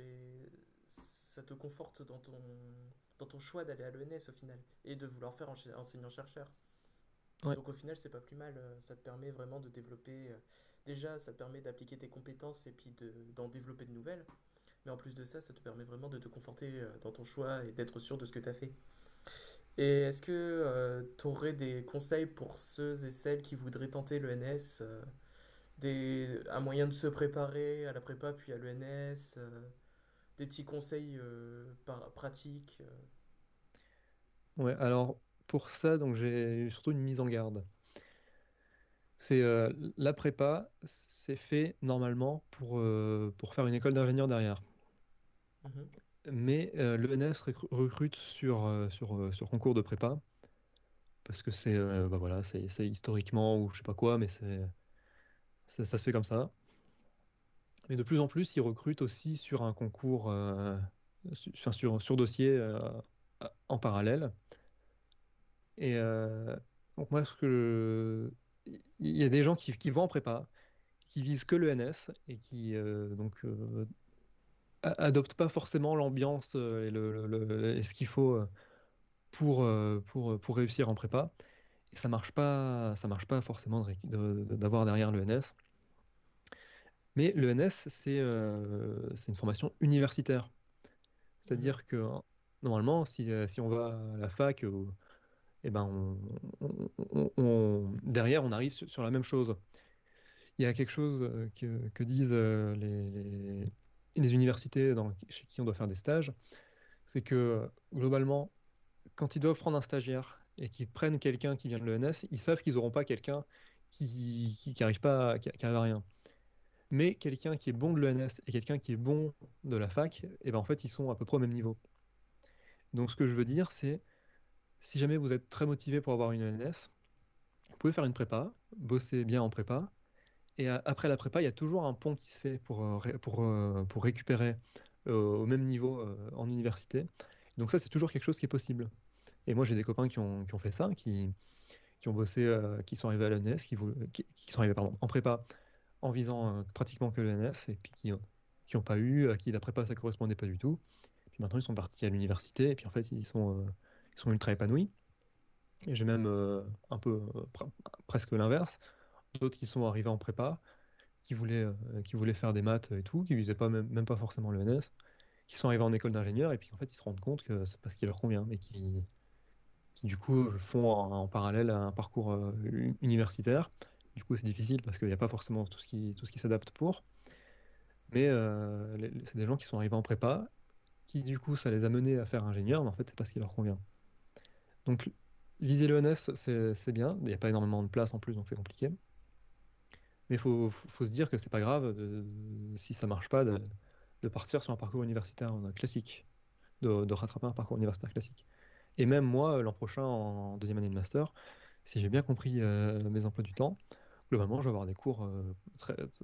ça 0.87 1.43
te 1.43 1.53
conforte 1.53 2.01
dans 2.01 2.17
ton, 2.17 2.39
dans 3.19 3.25
ton 3.25 3.39
choix 3.39 3.63
d'aller 3.63 3.83
à 3.83 3.91
l'ENS 3.91 4.29
au 4.29 4.31
final 4.31 4.59
et 4.83 4.95
de 4.95 5.05
vouloir 5.05 5.35
faire 5.35 5.49
enseignant-chercheur. 5.49 6.51
Donc 7.43 7.69
au 7.69 7.73
final, 7.73 7.95
c'est 7.95 8.09
pas 8.09 8.19
plus 8.19 8.35
mal. 8.35 8.57
Euh, 8.57 8.79
ça 8.79 8.95
te 8.95 9.01
permet 9.01 9.29
vraiment 9.29 9.59
de 9.59 9.69
développer. 9.69 10.35
Déjà, 10.85 11.19
ça 11.19 11.31
te 11.31 11.37
permet 11.37 11.61
d'appliquer 11.61 11.97
tes 11.97 12.09
compétences 12.09 12.65
et 12.65 12.71
puis 12.71 12.95
d'en 13.35 13.47
développer 13.47 13.85
de 13.85 13.91
nouvelles. 13.91 14.25
Mais 14.87 14.93
en 14.93 14.97
plus 14.97 15.13
de 15.13 15.25
ça, 15.25 15.41
ça 15.41 15.53
te 15.53 15.59
permet 15.59 15.83
vraiment 15.83 16.07
de 16.07 16.17
te 16.17 16.29
conforter 16.29 16.71
euh, 16.79 16.87
dans 17.01 17.11
ton 17.11 17.25
choix 17.25 17.61
et 17.65 17.73
d'être 17.73 17.99
sûr 17.99 18.17
de 18.17 18.25
ce 18.25 18.31
que 18.31 18.39
tu 18.39 18.47
as 18.47 18.53
fait. 18.53 18.71
Et 19.77 20.03
est-ce 20.03 20.21
que 20.21 20.31
euh, 20.31 21.03
tu 21.17 21.27
aurais 21.27 21.51
des 21.51 21.83
conseils 21.83 22.25
pour 22.25 22.55
ceux 22.55 23.05
et 23.05 23.11
celles 23.11 23.41
qui 23.41 23.55
voudraient 23.55 23.89
tenter 23.89 24.17
l'ENS 24.19 24.79
euh, 24.79 25.03
des, 25.77 26.39
Un 26.49 26.59
moyen 26.59 26.87
de 26.87 26.93
se 26.93 27.07
préparer 27.07 27.85
à 27.85 27.93
la 27.93 28.01
prépa 28.01 28.33
puis 28.33 28.53
à 28.53 28.57
l'ENS 28.57 29.39
Des 30.37 30.45
petits 30.45 30.65
conseils 30.65 31.19
par, 31.85 32.11
pratiques 32.11 32.81
Ouais, 34.57 34.75
alors 34.79 35.19
pour 35.47 35.69
ça, 35.69 35.97
donc 35.97 36.15
j'ai 36.15 36.69
surtout 36.71 36.91
une 36.91 36.99
mise 36.99 37.19
en 37.19 37.27
garde. 37.27 37.63
C'est 39.17 39.43
la 39.97 40.13
prépa, 40.13 40.69
c'est 40.83 41.35
fait 41.35 41.75
normalement 41.81 42.43
pour, 42.51 42.81
pour 43.37 43.53
faire 43.53 43.67
une 43.67 43.73
école 43.73 43.93
d'ingénieur 43.93 44.27
derrière. 44.27 44.61
Mhm. 45.63 45.87
Mais 46.31 46.71
euh, 46.75 46.97
l'ENS 46.97 47.33
recrute 47.71 48.15
sur, 48.15 48.65
euh, 48.65 48.89
sur, 48.89 49.15
euh, 49.15 49.31
sur 49.31 49.49
concours 49.49 49.73
de 49.73 49.81
prépa, 49.81 50.19
parce 51.23 51.43
que 51.43 51.51
c'est 51.51 51.77
bah 52.09 52.17
voilà, 52.17 52.41
c'est 52.43 52.87
historiquement 52.87 53.57
ou 53.59 53.69
je 53.71 53.77
sais 53.77 53.83
pas 53.83 53.93
quoi, 53.93 54.17
mais 54.17 54.27
c'est 54.27 54.63
ça, 55.67 55.85
se 55.85 55.97
fait 55.97 56.11
comme 56.11 56.23
ça. 56.23 56.49
Mais 57.89 57.95
de 57.95 58.03
plus 58.03 58.19
en 58.19 58.27
plus, 58.27 58.55
ils 58.55 58.61
recrutent 58.61 59.01
aussi 59.01 59.37
sur 59.37 59.63
un 59.63 59.73
concours, 59.73 60.33
sur, 61.33 61.73
sur, 61.73 62.01
sur, 62.01 62.17
dossier 62.17 62.59
en 63.69 63.77
parallèle. 63.77 64.33
Et 65.77 65.95
donc 66.97 67.11
moi, 67.11 67.23
ce 67.23 67.33
que 67.33 68.31
il 68.99 69.17
y 69.17 69.23
a 69.23 69.29
des 69.29 69.43
gens 69.43 69.55
qui, 69.55 69.71
qui 69.71 69.89
vont 69.89 70.01
en 70.01 70.07
prépa, 70.09 70.45
qui 71.09 71.21
visent 71.21 71.45
que 71.45 71.55
l'ENS 71.55 72.11
et 72.27 72.37
qui 72.37 72.73
donc 73.15 73.35
adopte 74.83 75.33
pas 75.33 75.49
forcément 75.49 75.95
l'ambiance 75.95 76.53
euh, 76.55 76.87
et, 76.87 76.91
le, 76.91 77.81
ce 77.81 77.93
qu'il 77.93 78.07
faut 78.07 78.33
euh, 78.33 78.49
pour, 79.31 79.63
euh, 79.63 80.03
pour, 80.07 80.39
pour 80.39 80.57
réussir 80.57 80.89
en 80.89 80.95
prépa. 80.95 81.31
Ça 81.97 82.09
marche 82.09 82.31
pas, 82.31 82.95
ça 82.95 83.07
marche 83.07 83.25
pas 83.25 83.41
forcément 83.41 83.85
d'avoir 84.03 84.85
derrière 84.85 85.11
l'ENS. 85.11 85.53
Mais 87.15 87.33
l'ENS, 87.35 87.69
c'est 87.69 88.21
c'est 89.15 89.27
une 89.29 89.35
formation 89.35 89.73
universitaire. 89.81 90.51
C'est-à-dire 91.41 91.87
que 91.87 92.07
normalement, 92.61 93.05
si, 93.05 93.29
si, 93.47 93.61
on 93.61 93.69
va 93.69 93.99
à 94.15 94.17
la 94.17 94.29
fac, 94.29 94.63
et 94.63 94.67
eh 95.63 95.69
ben 95.71 96.17
derrière, 98.03 98.43
on 98.43 98.51
arrive 98.51 98.71
sur, 98.71 99.03
la 99.03 99.11
même 99.11 99.23
chose. 99.23 99.55
Il 100.59 100.63
y 100.63 100.65
a 100.65 100.73
quelque 100.73 100.91
chose 100.91 101.49
que, 101.55 102.03
disent 102.03 102.33
les 102.33 103.65
les 104.17 104.33
universités 104.33 104.93
chez 105.29 105.45
qui 105.47 105.61
on 105.61 105.65
doit 105.65 105.73
faire 105.73 105.87
des 105.87 105.95
stages, 105.95 106.31
c'est 107.05 107.21
que 107.21 107.69
globalement, 107.93 108.51
quand 109.15 109.35
ils 109.35 109.39
doivent 109.39 109.57
prendre 109.57 109.77
un 109.77 109.81
stagiaire 109.81 110.45
et 110.57 110.69
qu'ils 110.69 110.87
prennent 110.87 111.19
quelqu'un 111.19 111.55
qui 111.55 111.67
vient 111.67 111.79
de 111.79 111.85
l'ENS, 111.85 112.25
ils 112.31 112.39
savent 112.39 112.61
qu'ils 112.61 112.73
n'auront 112.75 112.91
pas 112.91 113.05
quelqu'un 113.05 113.43
qui 113.91 114.75
n'arrive 114.79 114.99
pas, 114.99 115.35
à 115.35 115.81
rien. 115.81 116.03
Mais 116.89 117.15
quelqu'un 117.15 117.57
qui 117.57 117.69
est 117.69 117.73
bon 117.73 117.93
de 117.93 117.99
l'ENS 117.99 118.41
et 118.47 118.51
quelqu'un 118.51 118.77
qui 118.77 118.93
est 118.93 118.97
bon 118.97 119.33
de 119.63 119.77
la 119.77 119.89
fac, 119.89 120.23
eh 120.41 120.51
ben 120.51 120.63
ils 120.83 120.89
sont 120.89 121.09
à 121.09 121.15
peu 121.15 121.25
près 121.25 121.37
au 121.37 121.39
même 121.39 121.53
niveau. 121.53 121.77
Donc 122.93 123.11
ce 123.11 123.15
que 123.15 123.25
je 123.25 123.33
veux 123.33 123.45
dire, 123.45 123.71
c'est 123.71 124.01
si 124.79 124.99
jamais 124.99 125.17
vous 125.17 125.33
êtes 125.33 125.49
très 125.49 125.65
motivé 125.65 126.01
pour 126.01 126.13
avoir 126.13 126.31
une 126.31 126.43
ENS, 126.43 126.89
vous 127.69 127.77
pouvez 127.77 127.93
faire 127.93 128.05
une 128.05 128.13
prépa, 128.13 128.53
bosser 128.77 129.25
bien 129.25 129.41
en 129.41 129.49
prépa, 129.49 129.91
et 130.57 130.69
après 130.69 131.07
la 131.07 131.17
prépa, 131.17 131.41
il 131.41 131.45
y 131.45 131.47
a 131.47 131.51
toujours 131.51 131.85
un 131.85 131.93
pont 131.93 132.15
qui 132.15 132.29
se 132.29 132.39
fait 132.39 132.57
pour, 132.59 133.03
pour, 133.21 133.45
pour 133.89 134.03
récupérer 134.03 134.55
au 135.05 135.45
même 135.45 135.65
niveau 135.65 136.03
en 136.35 136.47
université. 136.47 137.07
Donc 137.57 137.71
ça, 137.71 137.79
c'est 137.79 137.89
toujours 137.89 138.11
quelque 138.11 138.23
chose 138.23 138.39
qui 138.39 138.45
est 138.45 138.49
possible. 138.49 138.89
Et 139.47 139.53
moi, 139.53 139.65
j'ai 139.65 139.75
des 139.75 139.83
copains 139.83 140.07
qui 140.07 140.19
ont, 140.19 140.45
qui 140.45 140.53
ont 140.53 140.59
fait 140.59 140.71
ça, 140.71 140.89
qui, 140.95 141.33
qui 142.01 142.09
ont 142.09 142.13
bossé, 142.13 142.45
euh, 142.45 142.81
qui 142.83 142.95
sont 142.95 143.07
arrivés 143.07 143.25
à 143.25 143.29
l'ENS, 143.29 143.57
qui, 143.57 143.77
qui, 144.11 144.51
sont 144.51 144.59
arrivés 144.59 144.73
pardon, 144.73 144.97
en 145.01 145.07
prépa 145.07 145.45
en 146.01 146.11
visant 146.11 146.57
euh, 146.57 146.63
pratiquement 146.73 147.11
que 147.11 147.21
l'ENS, 147.21 147.53
et 147.69 147.75
puis 147.75 147.91
qui 147.95 148.11
n'ont 148.11 148.81
pas 148.81 148.97
eu, 148.97 149.29
à 149.29 149.37
qui 149.37 149.51
la 149.51 149.59
prépa 149.59 149.85
ça 149.85 149.95
correspondait 149.95 150.35
pas 150.35 150.45
du 150.45 150.57
tout. 150.57 150.79
Puis 151.31 151.41
maintenant 151.41 151.59
ils 151.59 151.63
sont 151.63 151.75
partis 151.75 152.05
à 152.05 152.09
l'université, 152.09 152.71
et 152.71 152.75
puis 152.75 152.87
en 152.87 152.91
fait 152.91 153.11
ils 153.11 153.25
sont, 153.25 153.59
euh, 153.59 153.65
ils 154.15 154.19
sont 154.19 154.31
ultra 154.31 154.51
épanouis. 154.51 154.91
Et 155.83 155.95
j'ai 155.95 156.05
même 156.05 156.25
un 156.89 156.97
peu 156.97 157.21
presque 158.07 158.31
l'inverse, 158.31 158.79
d'autres 159.39 159.57
qui 159.57 159.67
sont 159.67 159.85
arrivés 159.85 160.09
en 160.09 160.17
prépa, 160.17 160.59
qui 161.21 161.35
voulaient, 161.35 161.67
qui 162.03 162.15
voulaient 162.15 162.33
faire 162.33 162.51
des 162.51 162.63
maths 162.63 162.91
et 162.91 163.03
tout, 163.03 163.23
qui 163.23 163.35
visaient 163.35 163.55
pas 163.55 163.69
même, 163.69 164.05
pas 164.05 164.15
forcément 164.17 164.51
l'ENS, 164.51 164.81
qui 165.47 165.57
sont 165.57 165.67
arrivés 165.67 165.83
en 165.83 165.93
école 165.93 166.11
d'ingénieur, 166.11 166.51
et 166.51 166.57
puis 166.57 166.69
en 166.73 166.77
fait 166.77 166.91
ils 166.91 166.95
se 166.95 167.03
rendent 167.03 167.19
compte 167.19 167.43
que 167.43 167.63
c'est 167.65 167.79
pas 167.79 167.91
ce 167.91 167.97
qui 167.99 168.07
leur 168.07 168.19
convient, 168.19 168.43
mais 168.47 168.57
qui 168.57 169.05
qui 169.99 170.05
du 170.05 170.15
coup 170.15 170.51
font 170.59 170.91
en, 170.91 171.27
parallèle 171.27 171.71
un 171.71 171.91
parcours 171.91 172.31
euh, 172.31 172.53
universitaire. 173.01 173.71
Du 174.15 174.23
coup, 174.23 174.35
c'est 174.35 174.45
difficile 174.45 174.81
parce 174.83 174.99
qu'il 174.99 175.07
n'y 175.07 175.13
a 175.13 175.17
pas 175.17 175.27
forcément 175.27 175.65
tout 175.65 175.79
ce 175.79 175.87
qui, 175.87 176.13
tout 176.15 176.27
ce 176.27 176.31
qui 176.31 176.37
s'adapte 176.37 176.69
pour. 176.69 177.03
Mais 178.13 178.27
euh, 178.27 178.95
c'est 179.25 179.35
des 179.35 179.47
gens 179.47 179.57
qui 179.57 179.65
sont 179.65 179.77
arrivés 179.77 179.95
en 179.95 180.03
prépa, 180.03 180.47
qui 181.07 181.23
du 181.23 181.39
coup, 181.39 181.55
ça 181.55 181.71
les 181.71 181.83
a 181.83 181.89
menés 181.89 182.19
à 182.19 182.25
faire 182.25 182.43
ingénieur, 182.43 182.83
mais 182.83 182.89
en 182.89 182.93
fait, 182.93 183.07
c'est 183.07 183.15
pas 183.15 183.25
ce 183.25 183.33
qui 183.33 183.39
leur 183.39 183.49
convient. 183.49 183.79
Donc, 184.85 185.09
viser 185.61 185.87
l'ENS, 185.87 186.29
c'est 186.35 186.91
bien. 186.91 187.17
Il 187.21 187.25
n'y 187.25 187.33
a 187.33 187.37
pas 187.37 187.49
énormément 187.49 187.81
de 187.81 187.89
place 187.89 188.13
en 188.13 188.19
plus, 188.19 188.35
donc 188.35 188.47
c'est 188.47 188.55
compliqué. 188.55 188.89
Mais 190.29 190.35
il 190.35 190.39
faut, 190.39 190.69
faut, 190.69 191.07
se 191.07 191.11
dire 191.11 191.29
que 191.29 191.37
c'est 191.39 191.49
pas 191.49 191.59
grave 191.59 191.95
si 192.75 192.93
ça 192.93 193.07
marche 193.07 193.29
pas 193.29 193.43
de, 193.43 194.27
partir 194.29 194.61
sur 194.61 194.73
un 194.73 194.77
parcours 194.77 195.03
universitaire 195.03 195.53
classique, 195.75 196.25
de 196.83 197.13
rattraper 197.13 197.47
un 197.47 197.51
parcours 197.51 197.77
universitaire 197.77 198.11
classique. 198.11 198.45
Et 198.97 199.05
même 199.05 199.25
moi, 199.25 199.61
l'an 199.61 199.73
prochain, 199.73 200.03
en 200.03 200.57
deuxième 200.57 200.77
année 200.77 200.89
de 200.89 200.93
master, 200.93 201.33
si 201.83 202.01
j'ai 202.01 202.09
bien 202.09 202.21
compris 202.21 202.61
euh, 202.61 203.01
mes 203.09 203.25
emplois 203.25 203.43
du 203.43 203.53
temps, 203.53 203.77
globalement, 204.29 204.57
je 204.57 204.63
vais 204.63 204.69
avoir 204.69 204.85
des 204.85 204.93
cours 204.93 205.23
euh, 205.23 205.55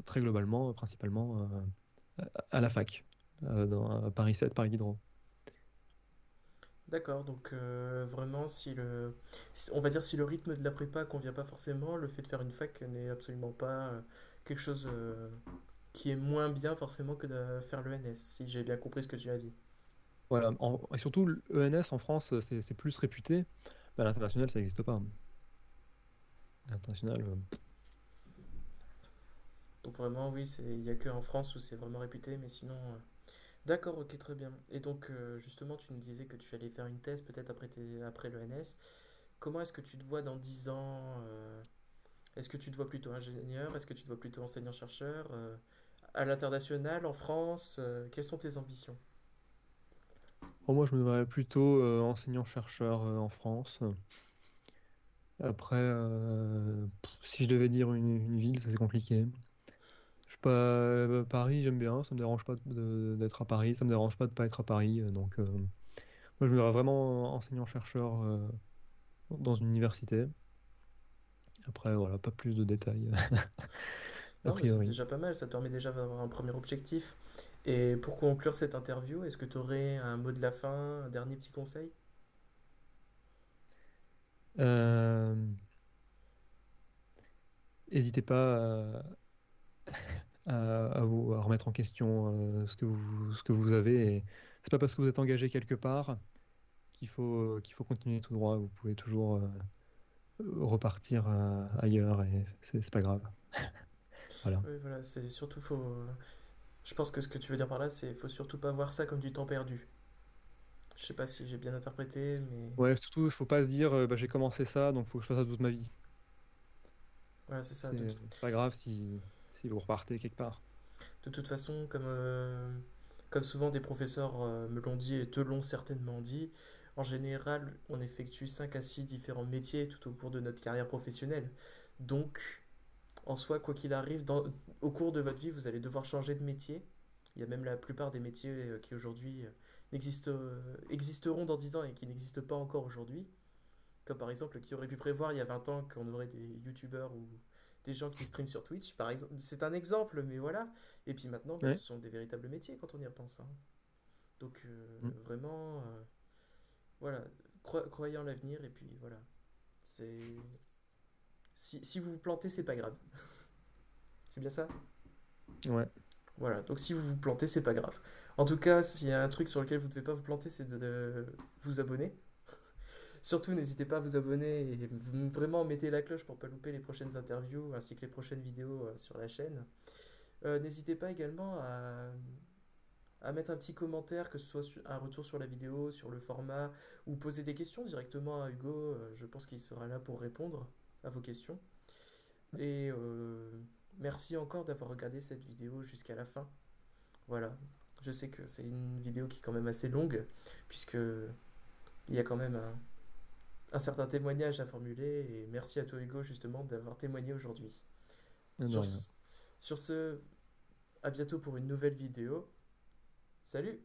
très, 0.06 0.22
globalement, 0.22 0.74
principalement 0.74 1.48
euh, 2.20 2.24
à 2.52 2.62
la 2.62 2.70
fac, 2.70 3.06
dans 3.42 4.12
Paris 4.12 4.36
7, 4.36 4.54
Paris 4.54 4.70
Diderot. 4.70 4.98
D'accord, 6.88 7.24
donc 7.24 7.54
vraiment, 7.54 8.48
si 8.48 8.74
le, 8.74 9.16
on 9.72 9.82
va 9.82 9.90
dire 9.90 10.02
si 10.02 10.16
le 10.16 10.24
rythme 10.24 10.56
de 10.56 10.64
la 10.64 10.70
prépa 10.70 11.06
convient 11.06 11.34
pas 11.34 11.44
forcément, 11.44 11.96
le 11.96 12.08
fait 12.08 12.22
de 12.22 12.28
faire 12.28 12.42
une 12.42 12.52
fac 12.52 12.82
n'est 12.82 13.10
absolument 13.10 13.52
pas 13.52 13.92
quelque 14.46 14.60
chose 14.60 14.88
qui 15.92 16.12
est 16.12 16.16
moins 16.16 16.50
bien 16.50 16.76
forcément 16.76 17.16
que 17.16 17.28
de 17.28 17.62
faire 17.62 17.82
l'ENS, 17.82 18.16
si 18.16 18.48
j'ai 18.48 18.64
bien 18.64 18.78
compris 18.78 19.04
ce 19.04 19.08
que 19.08 19.16
tu 19.16 19.30
as 19.30 19.38
dit. 19.40 19.54
Voilà, 20.34 20.52
et 20.96 20.98
surtout 20.98 21.28
l'ENS 21.52 21.84
en 21.92 22.00
France, 22.00 22.34
c'est 22.42 22.74
plus 22.74 22.98
réputé, 22.98 23.46
mais 23.96 24.02
à 24.02 24.06
l'international, 24.06 24.50
ça 24.50 24.58
n'existe 24.58 24.82
pas. 24.82 25.00
l'international. 26.72 27.22
Euh, 27.22 27.36
donc 29.84 29.96
vraiment, 29.96 30.32
oui, 30.32 30.52
il 30.58 30.80
n'y 30.80 30.90
a 30.90 30.96
que 30.96 31.10
en 31.10 31.22
France 31.22 31.54
où 31.54 31.60
c'est 31.60 31.76
vraiment 31.76 32.00
réputé, 32.00 32.38
mais 32.38 32.48
sinon... 32.48 32.74
Euh, 32.74 32.98
d'accord, 33.68 34.00
ok, 34.00 34.18
très 34.18 34.34
bien. 34.34 34.52
Et 34.72 34.80
donc, 34.80 35.12
euh, 35.12 35.38
justement, 35.38 35.76
tu 35.76 35.94
nous 35.94 36.00
disais 36.00 36.26
que 36.26 36.36
tu 36.36 36.56
allais 36.56 36.70
faire 36.70 36.88
une 36.88 37.00
thèse 37.00 37.22
peut-être 37.22 37.52
après, 37.52 37.70
après 38.04 38.32
l'ENS. 38.32 38.80
Comment 39.38 39.62
est-ce 39.62 39.72
que 39.72 39.82
tu 39.82 40.00
te 40.00 40.04
vois 40.04 40.24
dans 40.24 40.38
10 40.38 40.68
ans 40.68 41.24
Est-ce 42.36 42.50
que 42.50 42.58
tu 42.58 42.72
te 42.72 42.76
vois 42.76 42.90
plutôt 42.90 43.12
ingénieur 43.12 43.76
Est-ce 43.76 43.86
que 43.86 43.94
tu 43.94 44.02
te 44.02 44.08
vois 44.08 44.20
plutôt 44.20 44.42
enseignant-chercheur 44.42 45.30
À 46.16 46.26
l'international, 46.26 47.06
en 47.06 47.14
France 47.14 47.80
Quelles 48.12 48.24
sont 48.24 48.40
tes 48.40 48.58
ambitions? 48.58 48.98
Moi, 50.68 50.86
je 50.86 50.96
me 50.96 51.04
verrais 51.04 51.26
plutôt 51.26 51.82
euh, 51.82 52.00
enseignant-chercheur 52.02 53.04
euh, 53.04 53.18
en 53.18 53.30
France. 53.30 53.80
Après, 55.42 55.76
euh, 55.80 56.86
si 57.24 57.44
je 57.44 57.50
devais 57.50 57.68
dire 57.68 57.94
une, 57.94 58.38
ville, 58.38 58.60
ça 58.60 58.70
c'est 58.72 58.78
compliqué. 58.78 59.26
Je 60.28 60.34
sais 60.34 60.38
pas, 60.40 61.26
Paris, 61.30 61.64
j'aime 61.64 61.80
bien, 61.80 62.04
ça 62.04 62.16
me 62.16 62.20
dérange 62.20 62.46
pas 62.46 62.56
d'être 62.66 63.42
à 63.42 63.46
Paris, 63.46 63.76
ça 63.76 63.84
me 63.84 63.90
dérange 63.90 64.16
pas 64.16 64.28
de 64.28 64.32
pas 64.32 64.46
être 64.46 64.62
à 64.62 64.64
Paris. 64.64 65.02
Donc, 65.12 65.38
moi, 65.38 65.48
je 66.42 66.46
me 66.48 66.56
verrais 66.56 66.72
vraiment 66.72 67.34
enseignant-chercheur 67.36 68.40
dans 69.32 69.56
une 69.56 69.68
université. 69.68 70.26
Après, 71.68 71.94
voilà, 71.96 72.18
pas 72.18 72.32
plus 72.32 72.56
de 72.56 72.64
détails. 72.64 73.12
c'est 74.64 74.80
déjà 74.80 75.06
pas 75.06 75.18
mal, 75.18 75.36
ça 75.36 75.46
te 75.46 75.52
permet 75.52 75.70
déjà 75.70 75.92
d'avoir 75.92 76.22
un 76.22 76.28
premier 76.28 76.52
objectif. 76.52 77.16
Et 77.66 77.96
pour 77.96 78.18
conclure 78.18 78.54
cette 78.54 78.76
interview, 78.76 79.24
est-ce 79.24 79.38
que 79.38 79.46
tu 79.46 79.58
aurais 79.58 79.98
un 79.98 80.18
mot 80.18 80.32
de 80.32 80.42
la 80.42 80.52
fin, 80.52 81.04
un 81.06 81.10
dernier 81.10 81.36
petit 81.36 81.52
conseil? 81.52 81.92
Euh, 84.60 85.36
N'hésitez 87.92 88.22
pas 88.22 89.04
à, 90.48 91.04
vous, 91.04 91.34
à 91.34 91.42
remettre 91.42 91.68
en 91.68 91.72
question 91.72 92.54
euh, 92.56 92.68
ce, 92.68 92.76
que 92.76 92.86
vous, 92.86 93.34
ce 93.34 93.44
que 93.44 93.54
vous 93.54 93.72
avez. 93.72 94.16
Et 94.16 94.26
c'est 94.64 94.72
pas 94.72 94.80
parce 94.80 94.96
que 94.96 95.02
vous 95.02 95.08
êtes 95.08 95.20
engagé 95.20 95.50
quelque 95.50 95.76
part 95.76 96.18
qu'il 96.92 97.08
faut, 97.08 97.60
qu'il 97.64 97.76
faut 97.76 97.84
continuer 97.84 98.20
tout 98.20 98.34
droit. 98.34 98.58
Vous 98.58 98.68
pouvez 98.68 98.96
toujours 98.96 99.36
euh, 99.36 99.48
repartir 100.40 101.28
ailleurs 101.80 102.24
et 102.24 102.46
c'est 102.62 102.90
pas 102.90 103.02
grave. 103.02 103.22
voilà. 104.44 104.62
Oui, 104.66 104.78
voilà, 104.82 105.02
c'est 105.04 105.30
surtout 105.30 105.62
faut 105.62 106.08
je 106.84 106.94
pense 106.94 107.12
que 107.12 107.22
ce 107.22 107.28
que 107.28 107.38
tu 107.38 107.52
veux 107.52 107.58
dire 107.58 107.68
par 107.68 107.80
là, 107.80 107.90
c'est 107.90 108.14
faut 108.14 108.28
surtout 108.28 108.58
pas 108.58 108.72
voir 108.72 108.92
ça 108.92 109.06
comme 109.06 109.20
du 109.20 109.32
temps 109.32 109.46
perdu. 109.46 109.88
Je 110.96 111.06
sais 111.06 111.14
pas 111.14 111.26
si 111.26 111.48
j'ai 111.48 111.58
bien 111.58 111.74
interprété, 111.74 112.40
mais. 112.40 112.74
Ouais, 112.78 112.96
surtout, 112.98 113.26
il 113.26 113.32
faut 113.32 113.46
pas 113.46 113.64
se 113.64 113.70
dire 113.70 113.94
euh, 113.94 114.08
bah, 114.08 114.16
j'ai 114.16 114.28
commencé 114.28 114.66
ça, 114.66 114.92
donc 114.92 115.08
faut 115.08 115.18
que 115.18 115.24
je 115.24 115.28
fasse 115.28 115.38
ça 115.38 115.46
toute 115.46 115.60
ma 115.60 115.70
vie. 115.70 115.90
Ouais, 117.50 117.64
c'est 117.64 117.74
ça. 117.74 117.92
C'est 117.92 118.40
pas 118.40 118.52
grave 118.52 118.74
si, 118.74 119.20
si 119.60 119.68
vous 119.68 119.80
repartez 119.80 120.20
quelque 120.20 120.36
part. 120.36 120.62
De 121.24 121.30
toute 121.30 121.48
façon, 121.48 121.88
comme, 121.90 122.06
euh, 122.06 122.72
comme 123.30 123.44
souvent 123.44 123.70
des 123.70 123.80
professeurs 123.80 124.42
euh, 124.42 124.68
me 124.68 124.80
l'ont 124.82 124.96
dit 124.96 125.16
et 125.16 125.30
te 125.30 125.40
l'ont 125.40 125.62
certainement 125.62 126.22
dit, 126.22 126.52
en 126.96 127.04
général, 127.04 127.74
on 127.90 128.00
effectue 128.00 128.48
5 128.48 128.76
à 128.76 128.82
6 128.82 129.06
différents 129.06 129.46
métiers 129.46 129.88
tout 129.88 130.10
au 130.10 130.14
cours 130.14 130.32
de 130.32 130.40
notre 130.40 130.62
carrière 130.62 130.88
professionnelle. 130.88 131.50
Donc, 132.00 132.63
en 133.26 133.36
soi, 133.36 133.60
quoi 133.60 133.74
qu'il 133.74 133.94
arrive, 133.94 134.26
dans, 134.26 134.44
au 134.82 134.92
cours 134.92 135.12
de 135.12 135.22
votre 135.22 135.40
vie, 135.40 135.50
vous 135.50 135.68
allez 135.68 135.80
devoir 135.80 136.04
changer 136.04 136.36
de 136.36 136.44
métier. 136.44 136.86
Il 137.36 137.42
y 137.42 137.44
a 137.44 137.48
même 137.48 137.64
la 137.64 137.78
plupart 137.78 138.12
des 138.12 138.20
métiers 138.20 138.52
euh, 138.52 138.80
qui 138.80 138.94
aujourd'hui 138.94 139.46
euh, 139.46 139.98
euh, 140.28 140.78
existeront 140.90 141.46
dans 141.46 141.58
10 141.58 141.76
ans 141.78 141.84
et 141.84 141.94
qui 141.94 142.06
n'existent 142.06 142.42
pas 142.42 142.56
encore 142.56 142.86
aujourd'hui. 142.86 143.26
Comme 144.06 144.18
par 144.18 144.30
exemple, 144.30 144.60
qui 144.60 144.76
aurait 144.76 144.88
pu 144.88 144.98
prévoir 144.98 145.32
il 145.32 145.38
y 145.38 145.42
a 145.42 145.46
20 145.46 145.70
ans 145.70 145.88
qu'on 145.94 146.08
aurait 146.10 146.28
des 146.28 146.58
youtubeurs 146.66 147.14
ou 147.16 147.26
des 147.86 147.94
gens 147.94 148.10
qui 148.10 148.26
streament 148.26 148.48
sur 148.48 148.64
Twitch, 148.64 148.94
par 148.96 149.10
exemple. 149.10 149.34
C'est 149.40 149.64
un 149.64 149.74
exemple, 149.74 150.22
mais 150.24 150.38
voilà. 150.38 150.68
Et 151.08 151.14
puis 151.14 151.28
maintenant, 151.30 151.58
bah, 151.58 151.70
ce 151.70 151.78
sont 151.78 151.98
des 151.98 152.10
véritables 152.10 152.50
métiers 152.50 152.78
quand 152.78 152.94
on 152.96 153.00
y 153.00 153.06
repense. 153.06 153.40
Hein. 153.40 153.48
Donc, 154.40 154.66
mm. 155.02 155.10
vraiment, 155.24 155.84
voilà, 157.00 157.24
croyez 157.64 158.18
en 158.18 158.24
l'avenir 158.24 158.64
et 158.64 158.70
puis 158.70 158.98
voilà. 159.00 159.22
C'est 159.84 160.22
si, 161.56 162.00
vous 162.00 162.12
vous 162.12 162.18
plantez, 162.18 162.50
c'est 162.50 162.64
pas 162.64 162.76
grave. 162.76 162.96
c'est 164.30 164.42
bien 164.42 164.50
ça? 164.50 164.68
Ouais. 165.66 165.88
Voilà, 166.38 166.62
donc 166.64 166.80
si 166.80 166.94
vous 166.94 167.02
vous 167.02 167.18
plantez, 167.18 167.48
c'est 167.48 167.64
pas 167.64 167.74
grave. 167.74 168.00
En 168.38 168.46
tout 168.46 168.58
cas, 168.58 168.82
s'il 168.82 169.08
y 169.08 169.12
a 169.12 169.22
un 169.22 169.30
truc 169.30 169.48
sur 169.48 169.62
lequel 169.62 169.78
vous 169.78 169.86
ne 169.88 169.92
devez 169.92 170.02
pas 170.02 170.14
vous 170.14 170.24
planter, 170.24 170.50
c'est 170.50 170.68
de, 170.68 171.28
vous 171.62 171.80
abonner. 171.80 172.16
Surtout, 173.22 173.54
n'hésitez 173.54 173.86
pas 173.86 173.98
à 173.98 174.00
vous 174.00 174.16
abonner 174.16 174.72
et 174.72 174.90
vraiment 175.30 175.64
mettez 175.66 175.92
la 175.92 176.02
cloche 176.02 176.24
pour 176.26 176.38
pas 176.38 176.48
louper 176.48 176.72
les 176.72 176.80
prochaines 176.80 177.16
interviews 177.16 177.74
ainsi 177.76 177.96
que 177.96 178.02
les 178.02 178.08
prochaines 178.08 178.42
vidéos 178.42 178.88
euh, 178.88 178.98
sur 178.98 179.18
la 179.18 179.28
chaîne. 179.28 179.66
Euh, 180.46 180.60
n'hésitez 180.60 180.96
pas 180.96 181.12
également 181.12 181.58
à, 181.60 182.12
à, 183.22 183.32
mettre 183.32 183.52
un 183.52 183.56
petit 183.56 183.76
commentaire, 183.76 184.30
que 184.30 184.38
ce 184.40 184.62
soit 184.62 184.82
un 184.88 184.98
retour 184.98 185.24
sur 185.24 185.38
la 185.38 185.46
vidéo, 185.46 185.92
sur 185.92 186.10
le 186.10 186.20
format, 186.20 186.72
ou 187.06 187.16
poser 187.16 187.44
des 187.44 187.54
questions 187.54 187.86
directement 187.86 188.42
à 188.42 188.50
Hugo. 188.50 188.96
Euh, 188.96 189.14
je 189.16 189.26
pense 189.26 189.46
qu'il 189.46 189.60
sera 189.60 189.88
là 189.88 190.00
pour 190.00 190.20
répondre 190.20 190.68
à 191.04 191.10
vos 191.10 191.22
questions. 191.22 191.60
Et 192.60 192.90
euh, 192.92 193.52
merci 193.98 194.38
encore 194.38 194.66
d'avoir 194.66 194.90
regardé 194.90 195.22
cette 195.22 195.44
vidéo 195.44 195.84
jusqu'à 195.84 196.16
la 196.16 196.26
fin. 196.26 196.48
Voilà, 197.28 197.58
je 198.02 198.12
sais 198.12 198.30
que 198.30 198.46
c'est 198.48 198.64
une 198.64 199.00
vidéo 199.02 199.28
qui 199.28 199.40
est 199.40 199.42
quand 199.42 199.54
même 199.54 199.68
assez 199.68 199.90
longue, 199.90 200.26
puisque 200.68 200.98
il 202.08 202.16
y 202.16 202.20
a 202.20 202.24
quand 202.24 202.36
même 202.36 202.56
un, 202.56 202.80
un 203.72 203.80
certain 203.80 204.06
témoignage 204.08 204.60
à 204.60 204.66
formuler. 204.66 205.26
Et 205.30 205.48
merci 205.48 205.80
à 205.80 205.86
toi 205.86 206.00
Hugo 206.00 206.22
justement 206.22 206.64
d'avoir 206.64 206.98
témoigné 206.98 207.34
aujourd'hui. 207.34 207.72
Sur, 208.68 208.86
sur 209.58 209.78
ce, 209.78 210.20
à 211.02 211.10
bientôt 211.10 211.40
pour 211.40 211.58
une 211.58 211.68
nouvelle 211.68 211.96
vidéo. 211.96 212.48
Salut 213.42 213.80